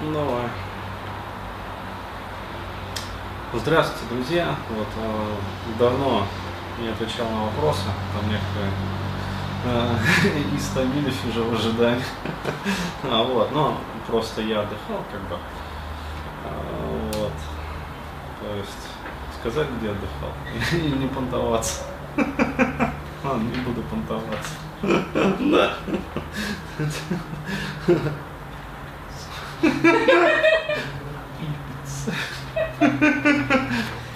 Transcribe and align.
Ну, 0.00 0.12
давай. 0.12 0.44
Здравствуйте, 3.52 4.14
друзья. 4.14 4.54
Вот 4.70 4.86
э, 4.96 5.34
давно 5.76 6.24
не 6.80 6.86
отвечал 6.86 7.28
на 7.28 7.46
вопросы, 7.46 7.82
там 8.14 8.30
некоторые 8.30 8.70
э, 9.64 10.56
истомились 10.56 11.16
уже 11.28 11.42
в 11.42 11.52
ожидании. 11.52 12.04
а, 13.10 13.24
вот, 13.24 13.50
но 13.52 13.76
просто 14.06 14.40
я 14.42 14.60
отдыхал, 14.60 15.02
как 15.10 15.20
бы. 15.22 15.36
А, 16.44 17.10
вот. 17.14 17.32
То 18.40 18.56
есть 18.56 18.88
сказать, 19.40 19.66
где 19.80 19.90
отдыхал, 19.90 20.30
и 20.80 20.92
не 20.92 21.08
понтоваться. 21.08 21.82
Ладно, 23.24 23.48
не 23.48 23.60
буду 23.62 23.82
понтоваться. 23.82 24.54
Да. 25.40 25.74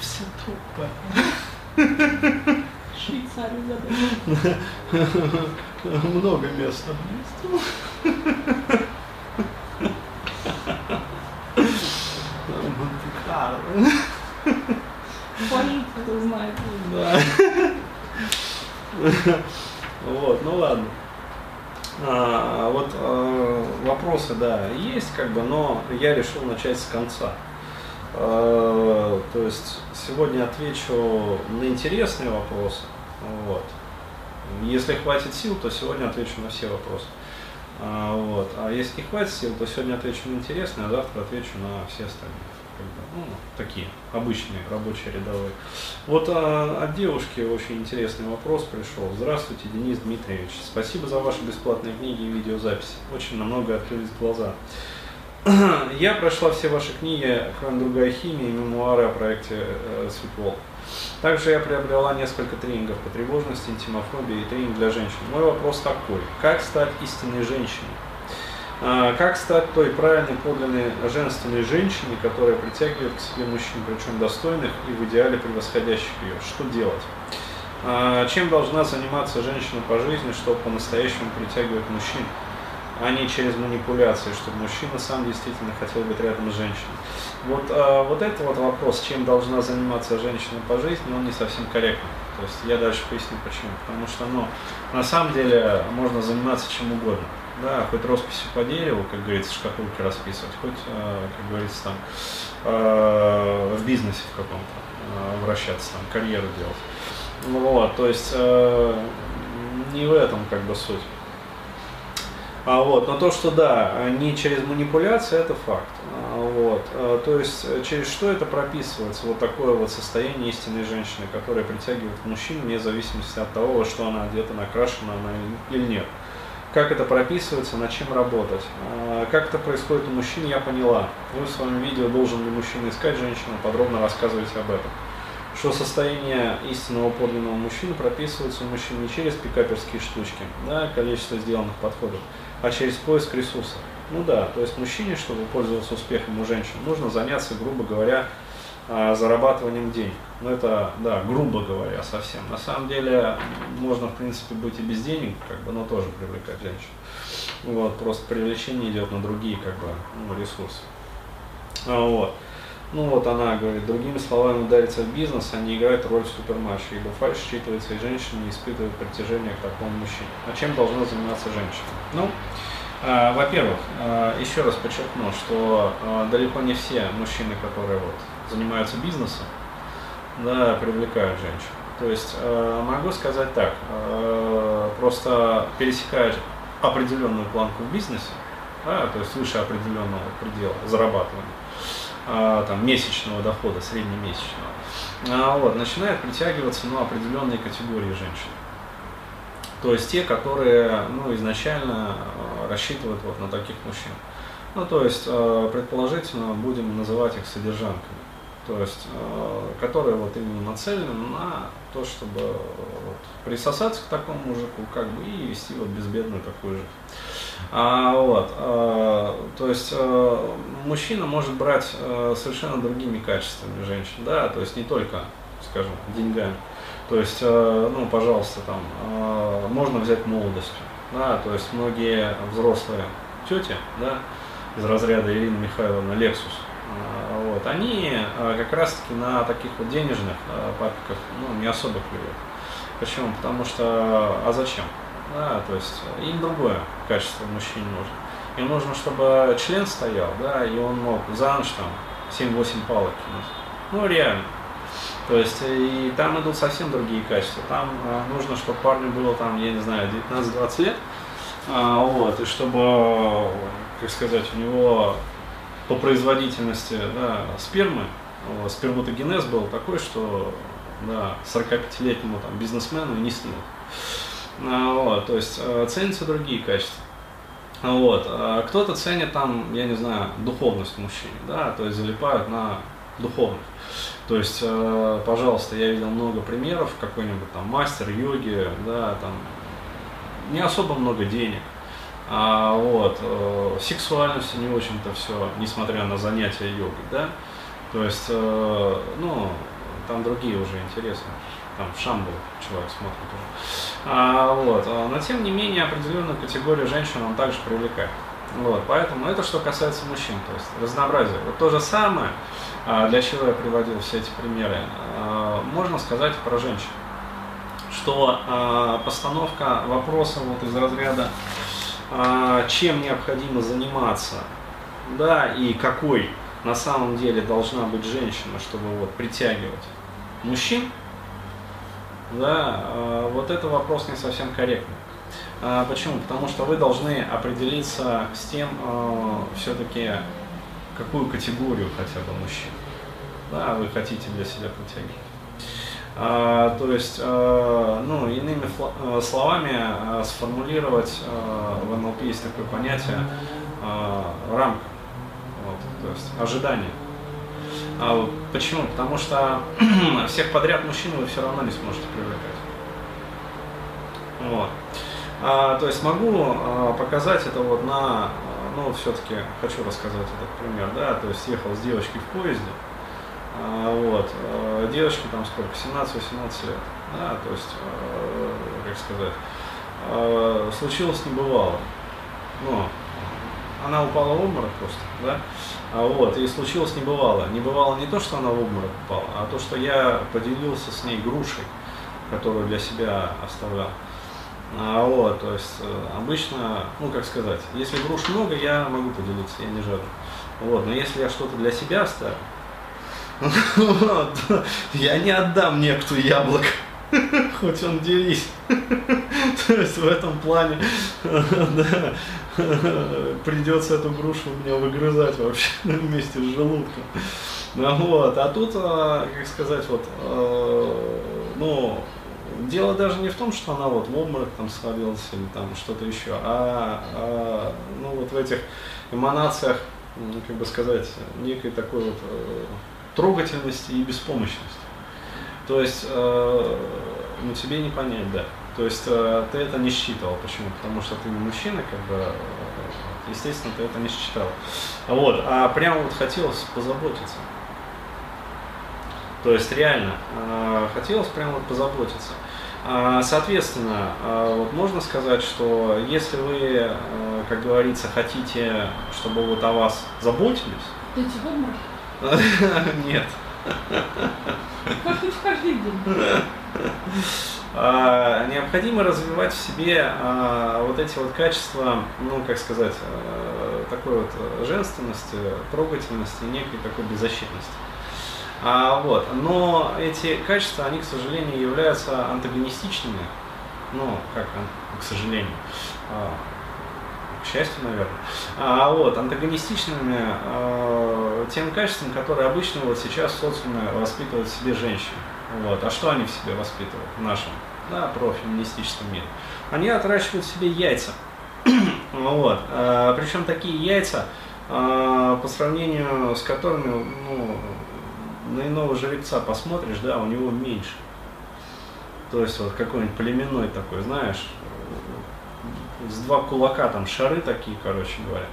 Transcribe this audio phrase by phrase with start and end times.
[0.01, 0.87] Все тупо.
[2.97, 4.09] Швейцарию задали.
[6.15, 6.93] Много места.
[12.79, 13.59] Монте-Карло.
[15.51, 16.55] Полиция кто знает.
[16.93, 17.21] Да.
[20.05, 20.85] Вот, ну ладно.
[22.05, 23.32] А, вот а,
[24.03, 27.33] вопросы, да, есть, как бы, но я решил начать с конца.
[28.15, 32.83] А, то есть сегодня отвечу на интересные вопросы.
[33.47, 33.65] Вот.
[34.63, 37.07] Если хватит сил, то сегодня отвечу на все вопросы.
[37.81, 38.51] А, вот.
[38.59, 42.05] а если не хватит сил, то сегодня отвечу на интересные, а завтра отвечу на все
[42.05, 42.62] остальные
[43.15, 43.25] ну,
[43.57, 45.53] такие обычные рабочие рядовые.
[46.07, 49.11] Вот а, от девушки очень интересный вопрос пришел.
[49.17, 50.51] Здравствуйте, Денис Дмитриевич.
[50.65, 52.95] Спасибо за ваши бесплатные книги и видеозаписи.
[53.15, 54.55] Очень на много открылись глаза.
[55.99, 60.57] Я прошла все ваши книги, кроме другая химия и мемуары о проекте э, Светлол.
[61.21, 65.19] Также я приобрела несколько тренингов по тревожности, интимофобии и тренинг для женщин.
[65.33, 66.21] Мой вопрос такой.
[66.41, 67.95] Как стать истинной женщиной?
[68.85, 74.73] А, как стать той правильной, подлинной, женственной женщиной, которая притягивает к себе мужчин, причем достойных
[74.89, 76.35] и в идеале превосходящих ее?
[76.45, 77.03] Что делать?
[77.85, 82.23] А, чем должна заниматься женщина по жизни, чтобы по-настоящему притягивать мужчин,
[83.01, 86.99] а не через манипуляции, чтобы мужчина сам действительно хотел быть рядом с женщиной?
[87.47, 91.67] Вот, а, вот это вот вопрос, чем должна заниматься женщина по жизни, он не совсем
[91.73, 92.11] корректный.
[92.37, 93.71] То есть я дальше поясню почему.
[93.87, 94.49] Потому что ну,
[94.93, 97.25] на самом деле можно заниматься чем угодно.
[97.61, 101.95] Да, хоть росписью по дереву, как говорится, шкатулки расписывать, хоть, э, как говорится, там
[102.65, 104.65] э, в бизнесе в каком-то
[105.15, 106.77] э, вращаться, там, карьеру делать.
[107.49, 108.33] Ну вот, то есть
[109.93, 111.01] не в этом как бы суть.
[112.65, 115.89] А вот, но то, что да, не через манипуляции, это факт.
[116.15, 121.65] А вот, то есть через что это прописывается, вот такое вот состояние истинной женщины, которая
[121.65, 125.33] притягивает мужчин вне зависимости от того, во что она одета, накрашена она
[125.73, 126.07] или нет
[126.75, 128.63] как это прописывается, над чем работать.
[128.91, 131.11] А, как это происходит у мужчин, я поняла.
[131.35, 134.91] Вы в своем видео «Должен ли мужчина искать женщину?» подробно рассказываете об этом.
[135.55, 141.75] Что состояние истинного подлинного мужчины прописывается у мужчин не через пикаперские штучки, да, количество сделанных
[141.75, 142.21] подходов,
[142.63, 143.77] а через поиск ресурсов.
[144.11, 148.29] Ну да, то есть мужчине, чтобы пользоваться успехом у женщин, нужно заняться, грубо говоря,
[148.89, 150.15] зарабатыванием денег.
[150.41, 152.41] Ну это, да, грубо говоря, совсем.
[152.51, 153.37] На самом деле
[153.79, 156.91] можно, в принципе, быть и без денег, как бы, но тоже привлекать женщин.
[157.65, 159.87] Вот, просто привлечение идет на другие, как бы,
[160.29, 160.81] ну, ресурсы.
[161.87, 162.35] А, вот.
[162.93, 167.39] Ну вот она говорит, другими словами, удариться в бизнес, они играют роль супермарши, ибо фальш
[167.39, 170.29] считывается и женщины не испытывают притяжения к такому мужчине.
[170.47, 171.89] А чем должна заниматься женщина?
[172.13, 172.29] Ну,
[173.03, 178.15] э, во-первых, э, еще раз подчеркну, что э, далеко не все мужчины, которые вот
[178.53, 179.45] занимаются бизнесом,
[180.45, 181.73] да, привлекают женщин.
[181.99, 186.35] То есть э, могу сказать так, э, просто пересекать
[186.81, 188.33] определенную планку в бизнесе,
[188.85, 191.45] да, то есть выше определенного предела зарабатывания,
[192.29, 194.73] э, там, месячного дохода, среднемесячного,
[195.31, 198.51] а, вот, начинает притягиваться ну, определенные категории женщин.
[199.81, 202.17] То есть те, которые ну, изначально
[202.65, 204.13] э, рассчитывают вот на таких мужчин.
[204.75, 208.23] Ну, то есть, э, предположительно, будем называть их содержанками
[208.67, 214.83] то есть, э, которые вот именно нацелены на то, чтобы вот, присосаться к такому мужику,
[214.95, 216.87] как бы, и вести вот безбедную такую жизнь.
[217.73, 224.49] А, вот, а, то есть а, мужчина может брать а, совершенно другими качествами женщин, да,
[224.49, 225.25] то есть не только,
[225.71, 226.55] скажем, деньгами.
[227.09, 230.83] То есть, а, ну, пожалуйста, там, а, можно взять молодостью,
[231.13, 233.05] да, то есть многие взрослые
[233.49, 234.19] тети, да,
[234.77, 236.53] из разряда Ирина Михайловна Лексус,
[237.45, 242.37] вот, они а, как раз-таки на таких вот денежных а, папиках ну, не особо клюют.
[243.01, 243.33] Почему?
[243.37, 244.85] Потому что, а зачем?
[245.35, 246.77] Да, то есть им другое
[247.09, 248.15] качество мужчине нужно.
[248.57, 251.87] Им нужно, чтобы член стоял, да, и он мог за ночь там
[252.31, 253.47] 7-8 палок кинуть.
[253.93, 254.45] Ну, реально.
[255.29, 257.63] То есть и там идут совсем другие качества.
[257.69, 260.97] Там а, нужно, чтобы парню было там, я не знаю, 19-20 лет,
[261.69, 263.49] а, вот, и чтобы,
[264.01, 265.17] как сказать, у него
[265.93, 268.05] по производительности да, спермы,
[268.69, 270.55] сперматогенез был такой, что
[271.07, 273.59] да, 45-летнему там, бизнесмену не снилось.
[274.65, 277.03] А, вот, то есть э, ценятся другие качества.
[277.83, 278.27] Вот.
[278.29, 282.79] А кто-то ценит там, я не знаю, духовность мужчины, да, то есть залипают на
[283.19, 283.61] духовность.
[284.29, 289.33] То есть, э, пожалуйста, я видел много примеров, какой-нибудь там мастер йоги, да, там
[290.53, 291.61] не особо много денег,
[292.35, 297.29] а, вот, э, сексуальностью не очень-то все, несмотря на занятия йогой, да,
[297.93, 299.49] то есть, э, ну,
[300.09, 301.21] там другие уже интересы,
[301.77, 302.31] там в Шамбу
[302.67, 304.07] человек смотрит уже.
[304.07, 308.09] А, вот, но тем не менее определенную категорию женщин он также привлекает.
[308.61, 311.39] Вот, поэтому это что касается мужчин, то есть разнообразие.
[311.45, 312.31] Вот то же самое,
[312.87, 314.79] а, для чего я приводил все эти примеры,
[315.19, 316.89] а, можно сказать про женщин.
[317.91, 321.29] Что а, постановка вопроса вот из разряда
[322.69, 324.37] чем необходимо заниматься,
[325.19, 326.31] да, и какой
[326.65, 329.85] на самом деле должна быть женщина, чтобы вот притягивать
[330.43, 330.91] мужчин,
[332.33, 332.85] да,
[333.33, 334.97] вот это вопрос не совсем корректный.
[335.89, 336.19] Почему?
[336.21, 338.69] Потому что вы должны определиться с тем,
[339.57, 340.11] все-таки,
[340.97, 342.71] какую категорию хотя бы мужчин
[343.53, 345.32] да, вы хотите для себя притягивать.
[346.15, 351.23] А, то есть, а, ну, иными а, словами, сформулировать
[351.87, 353.19] в НЛП есть такое понятие
[354.53, 354.85] рамка,
[355.67, 356.91] вот, то есть ожидание.
[358.53, 358.83] Почему?
[358.83, 359.61] Потому что
[360.29, 362.41] всех подряд мужчин вы все равно не сможете привлекать.
[364.51, 364.69] Вот.
[365.81, 366.57] То есть могу
[366.99, 368.29] показать это вот на,
[368.77, 372.63] ну, все-таки хочу рассказать этот пример, да, то есть ехал с девочкой в поезде,
[373.57, 374.31] вот.
[374.45, 375.71] А, девочке там сколько?
[375.75, 376.77] 17-18 лет.
[377.19, 378.53] Да, то есть, а,
[378.87, 381.79] как сказать, случилось небывало.
[382.65, 382.83] Ну,
[383.85, 385.41] она упала в обморок просто, да,
[385.93, 387.49] а вот, и случилось небывало.
[387.49, 391.19] Небывало не то, что она в обморок упала, а то, что я поделился с ней
[391.19, 391.65] грушей,
[392.31, 393.91] которую для себя оставлял.
[394.79, 399.57] А, вот, то есть э, обычно, ну как сказать, если груш много, я могу поделиться,
[399.61, 400.09] я не жадный.
[400.61, 402.37] Вот, но если я что-то для себя оставил,
[404.95, 406.67] я не отдам некто яблоко.
[407.61, 408.47] Хоть он делись.
[408.69, 410.79] То есть в этом плане
[413.45, 417.03] придется эту грушу у меня выгрызать вообще вместе с желудком.
[417.75, 418.37] Ну, вот.
[418.39, 422.03] А тут, а, как сказать, вот, а, ну,
[422.69, 426.05] дело даже не в том, что она вот в обморок там свалилась или там что-то
[426.05, 428.59] еще, а, а ну вот в этих
[429.11, 429.81] эманациях,
[430.47, 431.09] как бы сказать,
[431.43, 432.65] некой такой вот э,
[433.15, 434.61] трогательности и беспомощности.
[435.67, 436.79] То есть, э,
[437.43, 438.45] ну тебе не понять, да.
[438.77, 440.37] То есть э, ты это не считывал.
[440.43, 440.69] Почему?
[440.81, 442.33] Потому что ты не мужчина, как бы, э,
[443.31, 444.49] естественно, ты это не считал.
[445.09, 447.37] Вот, а прямо вот хотелось позаботиться.
[449.45, 452.33] То есть реально э, хотелось прямо вот позаботиться.
[452.85, 456.95] А, соответственно, э, вот можно сказать, что если вы, э,
[457.49, 460.63] как говорится, хотите, чтобы вот о вас заботились?
[463.05, 463.27] Нет.
[467.75, 474.21] А, необходимо развивать в себе а, вот эти вот качества, ну, как сказать, а, такой
[474.21, 475.37] вот женственности,
[475.71, 477.73] трогательности, некой такой беззащитности.
[478.63, 479.27] А, вот.
[479.35, 483.19] Но эти качества, они, к сожалению, являются антагонистичными.
[483.95, 484.47] Ну, как,
[485.01, 485.51] к сожалению.
[487.43, 488.19] К счастью, наверное,
[488.59, 494.75] а, вот, антагонистичными а, тем качествам, которые обычно вот сейчас в социуме воспитывают в себе
[494.75, 495.19] женщины.
[495.63, 495.83] Вот.
[495.85, 497.51] А что они в себе воспитывают в нашем
[497.91, 499.25] да, профеминистическом мире?
[499.71, 501.13] Они отращивают в себе яйца.
[502.13, 502.61] вот.
[502.71, 504.27] а, причем такие яйца,
[504.69, 507.59] а, по сравнению с которыми ну,
[508.51, 510.93] на иного жеребца посмотришь, да, у него меньше.
[512.31, 514.47] То есть вот какой-нибудь племенной такой, знаешь,
[516.11, 518.47] с два кулака, там шары такие, короче говоря.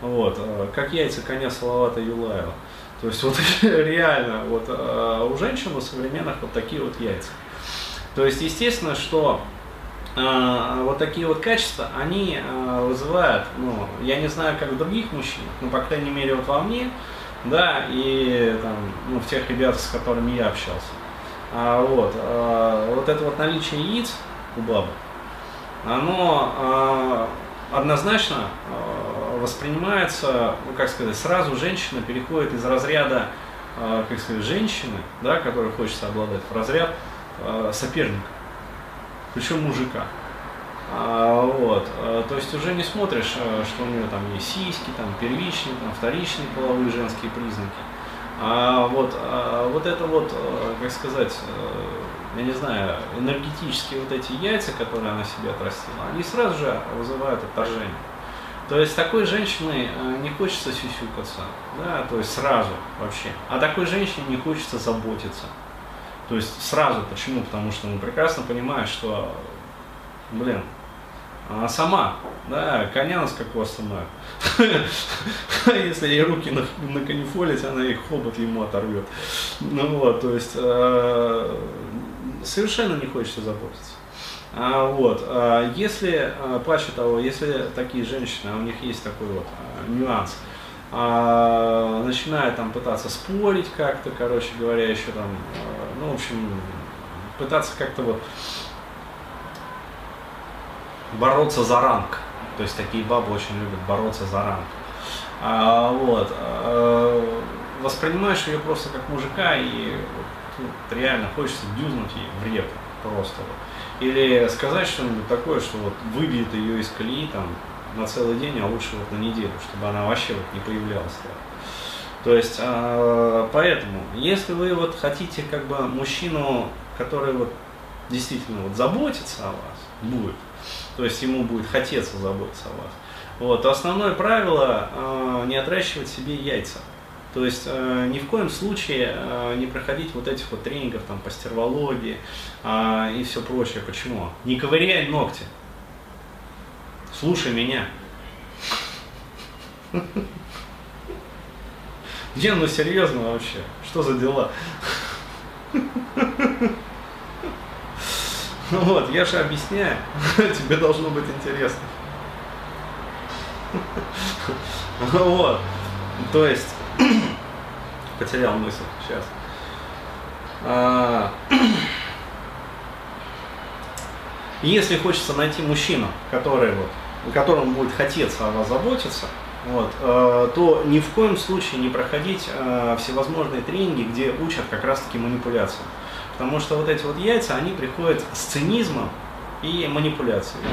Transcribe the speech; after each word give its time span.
Вот, 0.00 0.38
э, 0.38 0.66
как 0.74 0.92
яйца 0.92 1.22
коня 1.22 1.50
Салавата 1.50 2.00
Юлаева. 2.00 2.52
То 3.00 3.06
есть 3.06 3.22
вот 3.22 3.36
реально, 3.62 4.44
вот 4.44 4.64
э, 4.68 5.28
у 5.30 5.36
женщин 5.36 5.74
у 5.76 5.80
современных 5.80 6.36
вот 6.40 6.52
такие 6.52 6.82
вот 6.82 6.98
яйца. 7.00 7.30
То 8.14 8.24
есть 8.24 8.40
естественно, 8.40 8.94
что 8.94 9.40
э, 10.16 10.82
вот 10.84 10.98
такие 10.98 11.26
вот 11.26 11.40
качества, 11.40 11.88
они 12.00 12.38
вызывают, 12.82 13.46
ну, 13.58 13.86
я 14.02 14.20
не 14.20 14.28
знаю, 14.28 14.56
как 14.58 14.72
в 14.72 14.78
других 14.78 15.12
мужчинах, 15.12 15.50
но 15.60 15.68
по 15.68 15.80
крайней 15.80 16.10
мере 16.10 16.34
вот 16.34 16.46
во 16.46 16.60
мне, 16.60 16.90
да, 17.44 17.86
и 17.88 18.58
там, 18.62 18.76
ну, 19.08 19.20
в 19.20 19.26
тех 19.26 19.48
ребятах, 19.48 19.80
с 19.80 19.88
которыми 19.88 20.36
я 20.36 20.48
общался. 20.48 20.92
А, 21.52 21.82
вот, 21.84 22.12
э, 22.14 22.94
вот 22.94 23.08
это 23.08 23.24
вот 23.24 23.38
наличие 23.38 23.80
яиц 23.80 24.12
у 24.56 24.60
бабы, 24.60 24.88
оно 25.84 27.28
э, 27.72 27.76
однозначно 27.76 28.36
э, 28.68 29.38
воспринимается, 29.40 30.54
ну 30.66 30.72
как 30.74 30.88
сказать, 30.88 31.16
сразу 31.16 31.56
женщина 31.56 32.02
переходит 32.02 32.52
из 32.52 32.64
разряда, 32.64 33.28
э, 33.78 34.04
как 34.08 34.18
сказать, 34.18 34.42
женщины, 34.42 34.98
да, 35.22 35.40
которой 35.40 35.72
хочется 35.72 36.08
обладать, 36.08 36.42
в 36.50 36.56
разряд 36.56 36.94
соперника, 37.72 38.26
причем 39.32 39.62
мужика. 39.62 40.04
А, 40.92 41.42
вот, 41.42 41.86
а, 41.98 42.24
то 42.28 42.34
есть 42.34 42.52
уже 42.52 42.74
не 42.74 42.82
смотришь, 42.82 43.36
а, 43.38 43.64
что 43.64 43.84
у 43.84 43.86
нее 43.86 44.06
там 44.10 44.20
есть 44.34 44.48
сиськи, 44.48 44.90
там 44.96 45.06
первичные, 45.20 45.76
там 45.76 45.92
вторичные 45.96 46.48
половые 46.56 46.90
женские 46.90 47.30
признаки. 47.30 47.70
А 48.42 48.86
вот, 48.88 49.14
а, 49.14 49.68
вот 49.68 49.86
это 49.86 50.04
вот, 50.04 50.32
а, 50.32 50.74
как 50.82 50.90
сказать, 50.90 51.38
а, 51.48 52.09
я 52.36 52.42
не 52.42 52.52
знаю, 52.52 52.96
энергетические 53.18 54.00
вот 54.00 54.12
эти 54.12 54.32
яйца, 54.32 54.72
которые 54.72 55.10
она 55.10 55.24
себе 55.24 55.50
отрастила, 55.50 56.06
они 56.12 56.22
сразу 56.22 56.58
же 56.58 56.80
вызывают 56.96 57.42
отторжение. 57.42 57.88
То 58.68 58.78
есть 58.78 58.94
такой 58.94 59.26
женщиной 59.26 59.88
не 60.22 60.30
хочется 60.30 60.70
сюсюкаться, 60.72 61.40
да, 61.76 62.06
то 62.08 62.18
есть 62.18 62.32
сразу 62.32 62.70
вообще. 63.00 63.30
А 63.48 63.58
такой 63.58 63.84
женщине 63.84 64.26
не 64.28 64.36
хочется 64.36 64.78
заботиться. 64.78 65.46
То 66.28 66.36
есть 66.36 66.62
сразу. 66.62 67.02
Почему? 67.10 67.42
Потому 67.42 67.72
что 67.72 67.88
он 67.88 67.98
прекрасно 67.98 68.44
понимает, 68.44 68.88
что, 68.88 69.34
блин, 70.30 70.62
она 71.48 71.68
сама, 71.68 72.18
да, 72.48 72.88
коня 72.94 73.26
с 73.26 73.32
какого 73.32 73.64
остановит. 73.64 74.06
Если 75.66 76.06
ей 76.06 76.22
руки 76.22 76.52
на, 76.52 76.64
на 76.88 77.04
канифолить, 77.04 77.64
она 77.64 77.84
их 77.84 77.98
хобот 78.08 78.38
ему 78.38 78.62
оторвет. 78.62 79.04
Ну 79.60 79.98
вот, 79.98 80.20
то 80.20 80.32
есть 80.32 80.52
э, 80.54 81.56
совершенно 82.44 83.00
не 83.00 83.06
хочется 83.06 83.40
заботиться. 83.40 83.92
А, 84.52 84.86
вот, 84.86 85.22
а, 85.26 85.72
если, 85.74 86.32
а, 86.38 86.58
того, 86.94 87.18
если 87.20 87.66
такие 87.74 88.04
женщины, 88.04 88.50
а 88.52 88.56
у 88.56 88.62
них 88.62 88.80
есть 88.82 89.02
такой 89.02 89.28
вот 89.28 89.46
а, 89.46 89.90
нюанс, 89.90 90.36
а, 90.92 92.02
начинают 92.04 92.56
там 92.56 92.72
пытаться 92.72 93.08
спорить 93.08 93.68
как-то, 93.76 94.10
короче 94.10 94.48
говоря, 94.58 94.88
еще 94.88 95.12
там, 95.12 95.24
а, 95.56 96.00
ну, 96.00 96.10
в 96.10 96.14
общем, 96.14 96.60
пытаться 97.38 97.72
как-то 97.78 98.02
вот 98.02 98.20
бороться 101.18 101.62
за 101.64 101.80
ранг. 101.80 102.18
То 102.56 102.64
есть 102.64 102.76
такие 102.76 103.04
бабы 103.04 103.32
очень 103.32 103.58
любят 103.58 103.80
бороться 103.88 104.24
за 104.26 104.42
ранг. 104.42 104.64
А, 105.42 105.90
вот. 105.90 106.28
А, 106.32 107.40
воспринимаешь 107.82 108.46
ее 108.46 108.58
просто 108.58 108.90
как 108.90 109.08
мужика 109.08 109.56
и 109.56 109.96
вот, 110.60 110.96
реально 110.96 111.28
хочется 111.34 111.66
дюзнуть 111.78 112.10
ей 112.14 112.26
в 112.40 112.54
реп 112.54 112.66
просто. 113.02 113.40
Или 114.00 114.48
сказать 114.48 114.86
что-нибудь 114.86 115.28
такое, 115.28 115.60
что 115.60 115.76
вот 115.78 115.92
выбьет 116.14 116.52
ее 116.54 116.80
из 116.80 116.88
колеи 116.88 117.26
там 117.32 117.48
на 117.96 118.06
целый 118.06 118.38
день, 118.38 118.58
а 118.60 118.66
лучше 118.66 118.96
вот 118.96 119.10
на 119.12 119.22
неделю, 119.22 119.52
чтобы 119.68 119.88
она 119.88 120.06
вообще 120.06 120.34
вот 120.34 120.44
не 120.54 120.60
появлялась. 120.60 121.12
То 122.24 122.34
есть, 122.34 122.58
а, 122.60 123.48
поэтому, 123.52 124.02
если 124.14 124.52
вы 124.52 124.74
вот 124.74 124.96
хотите 124.98 125.42
как 125.50 125.66
бы 125.66 125.78
мужчину, 125.88 126.68
который 126.98 127.32
вот 127.32 127.52
действительно 128.10 128.62
вот 128.62 128.76
заботится 128.76 129.44
о 129.44 129.52
вас, 129.52 129.78
будет, 130.02 130.34
то 130.96 131.04
есть 131.04 131.22
ему 131.22 131.44
будет 131.44 131.66
хотеться 131.66 132.18
заботиться 132.18 132.64
о 132.66 132.82
вас. 132.82 132.92
Вот, 133.38 133.64
основное 133.64 134.12
правило 134.12 134.90
э, 134.92 135.44
не 135.46 135.56
отращивать 135.56 136.08
себе 136.08 136.34
яйца. 136.34 136.78
То 137.32 137.44
есть 137.44 137.62
э, 137.66 138.08
ни 138.12 138.18
в 138.18 138.26
коем 138.26 138.50
случае 138.50 139.14
э, 139.14 139.54
не 139.56 139.66
проходить 139.66 140.12
вот 140.14 140.26
этих 140.26 140.50
вот 140.50 140.64
тренингов 140.64 141.02
там, 141.06 141.20
по 141.20 141.30
стервологии 141.30 142.18
э, 142.64 143.14
и 143.16 143.24
все 143.24 143.40
прочее. 143.40 143.82
Почему? 143.86 144.30
Не 144.44 144.58
ковыряй 144.58 145.06
ногти. 145.08 145.44
Слушай 147.12 147.52
меня. 147.52 147.86
Не, 152.36 152.54
ну 152.54 152.66
серьезно 152.66 153.32
вообще. 153.32 153.58
Что 153.84 154.02
за 154.02 154.18
дела? 154.18 154.50
Ну 158.72 158.78
вот, 158.84 159.10
я 159.10 159.24
же 159.24 159.40
объясняю, 159.40 159.96
тебе 160.36 160.76
должно 160.76 161.10
быть 161.10 161.24
интересно. 161.36 161.80
Вот, 165.00 165.58
то 166.32 166.46
есть, 166.46 166.68
потерял 168.18 168.54
мысль 168.54 168.82
сейчас. 169.06 169.24
А, 170.64 171.30
если 174.62 174.96
хочется 174.96 175.34
найти 175.34 175.62
мужчину, 175.62 176.08
который 176.30 176.72
вот, 176.72 176.88
которому 177.32 177.72
будет 177.72 177.92
хотеться 177.92 178.48
о 178.48 178.50
вас 178.50 178.68
заботиться, 178.68 179.26
вот, 179.66 179.90
э, 180.00 180.48
то 180.54 180.82
ни 180.86 181.00
в 181.00 181.08
коем 181.10 181.36
случае 181.36 181.82
не 181.82 181.90
проходить 181.90 182.48
э, 182.52 182.96
всевозможные 182.98 183.60
тренинги, 183.60 184.04
где 184.04 184.30
учат 184.30 184.64
как 184.70 184.84
раз-таки 184.84 185.18
манипуляциям. 185.18 185.84
Потому 186.38 186.60
что 186.60 186.76
вот 186.76 186.88
эти 186.88 187.04
вот 187.04 187.18
яйца, 187.18 187.56
они 187.56 187.72
приходят 187.72 188.24
с 188.32 188.38
цинизмом 188.38 189.10
и 189.62 189.86
манипуляцией. 189.86 190.64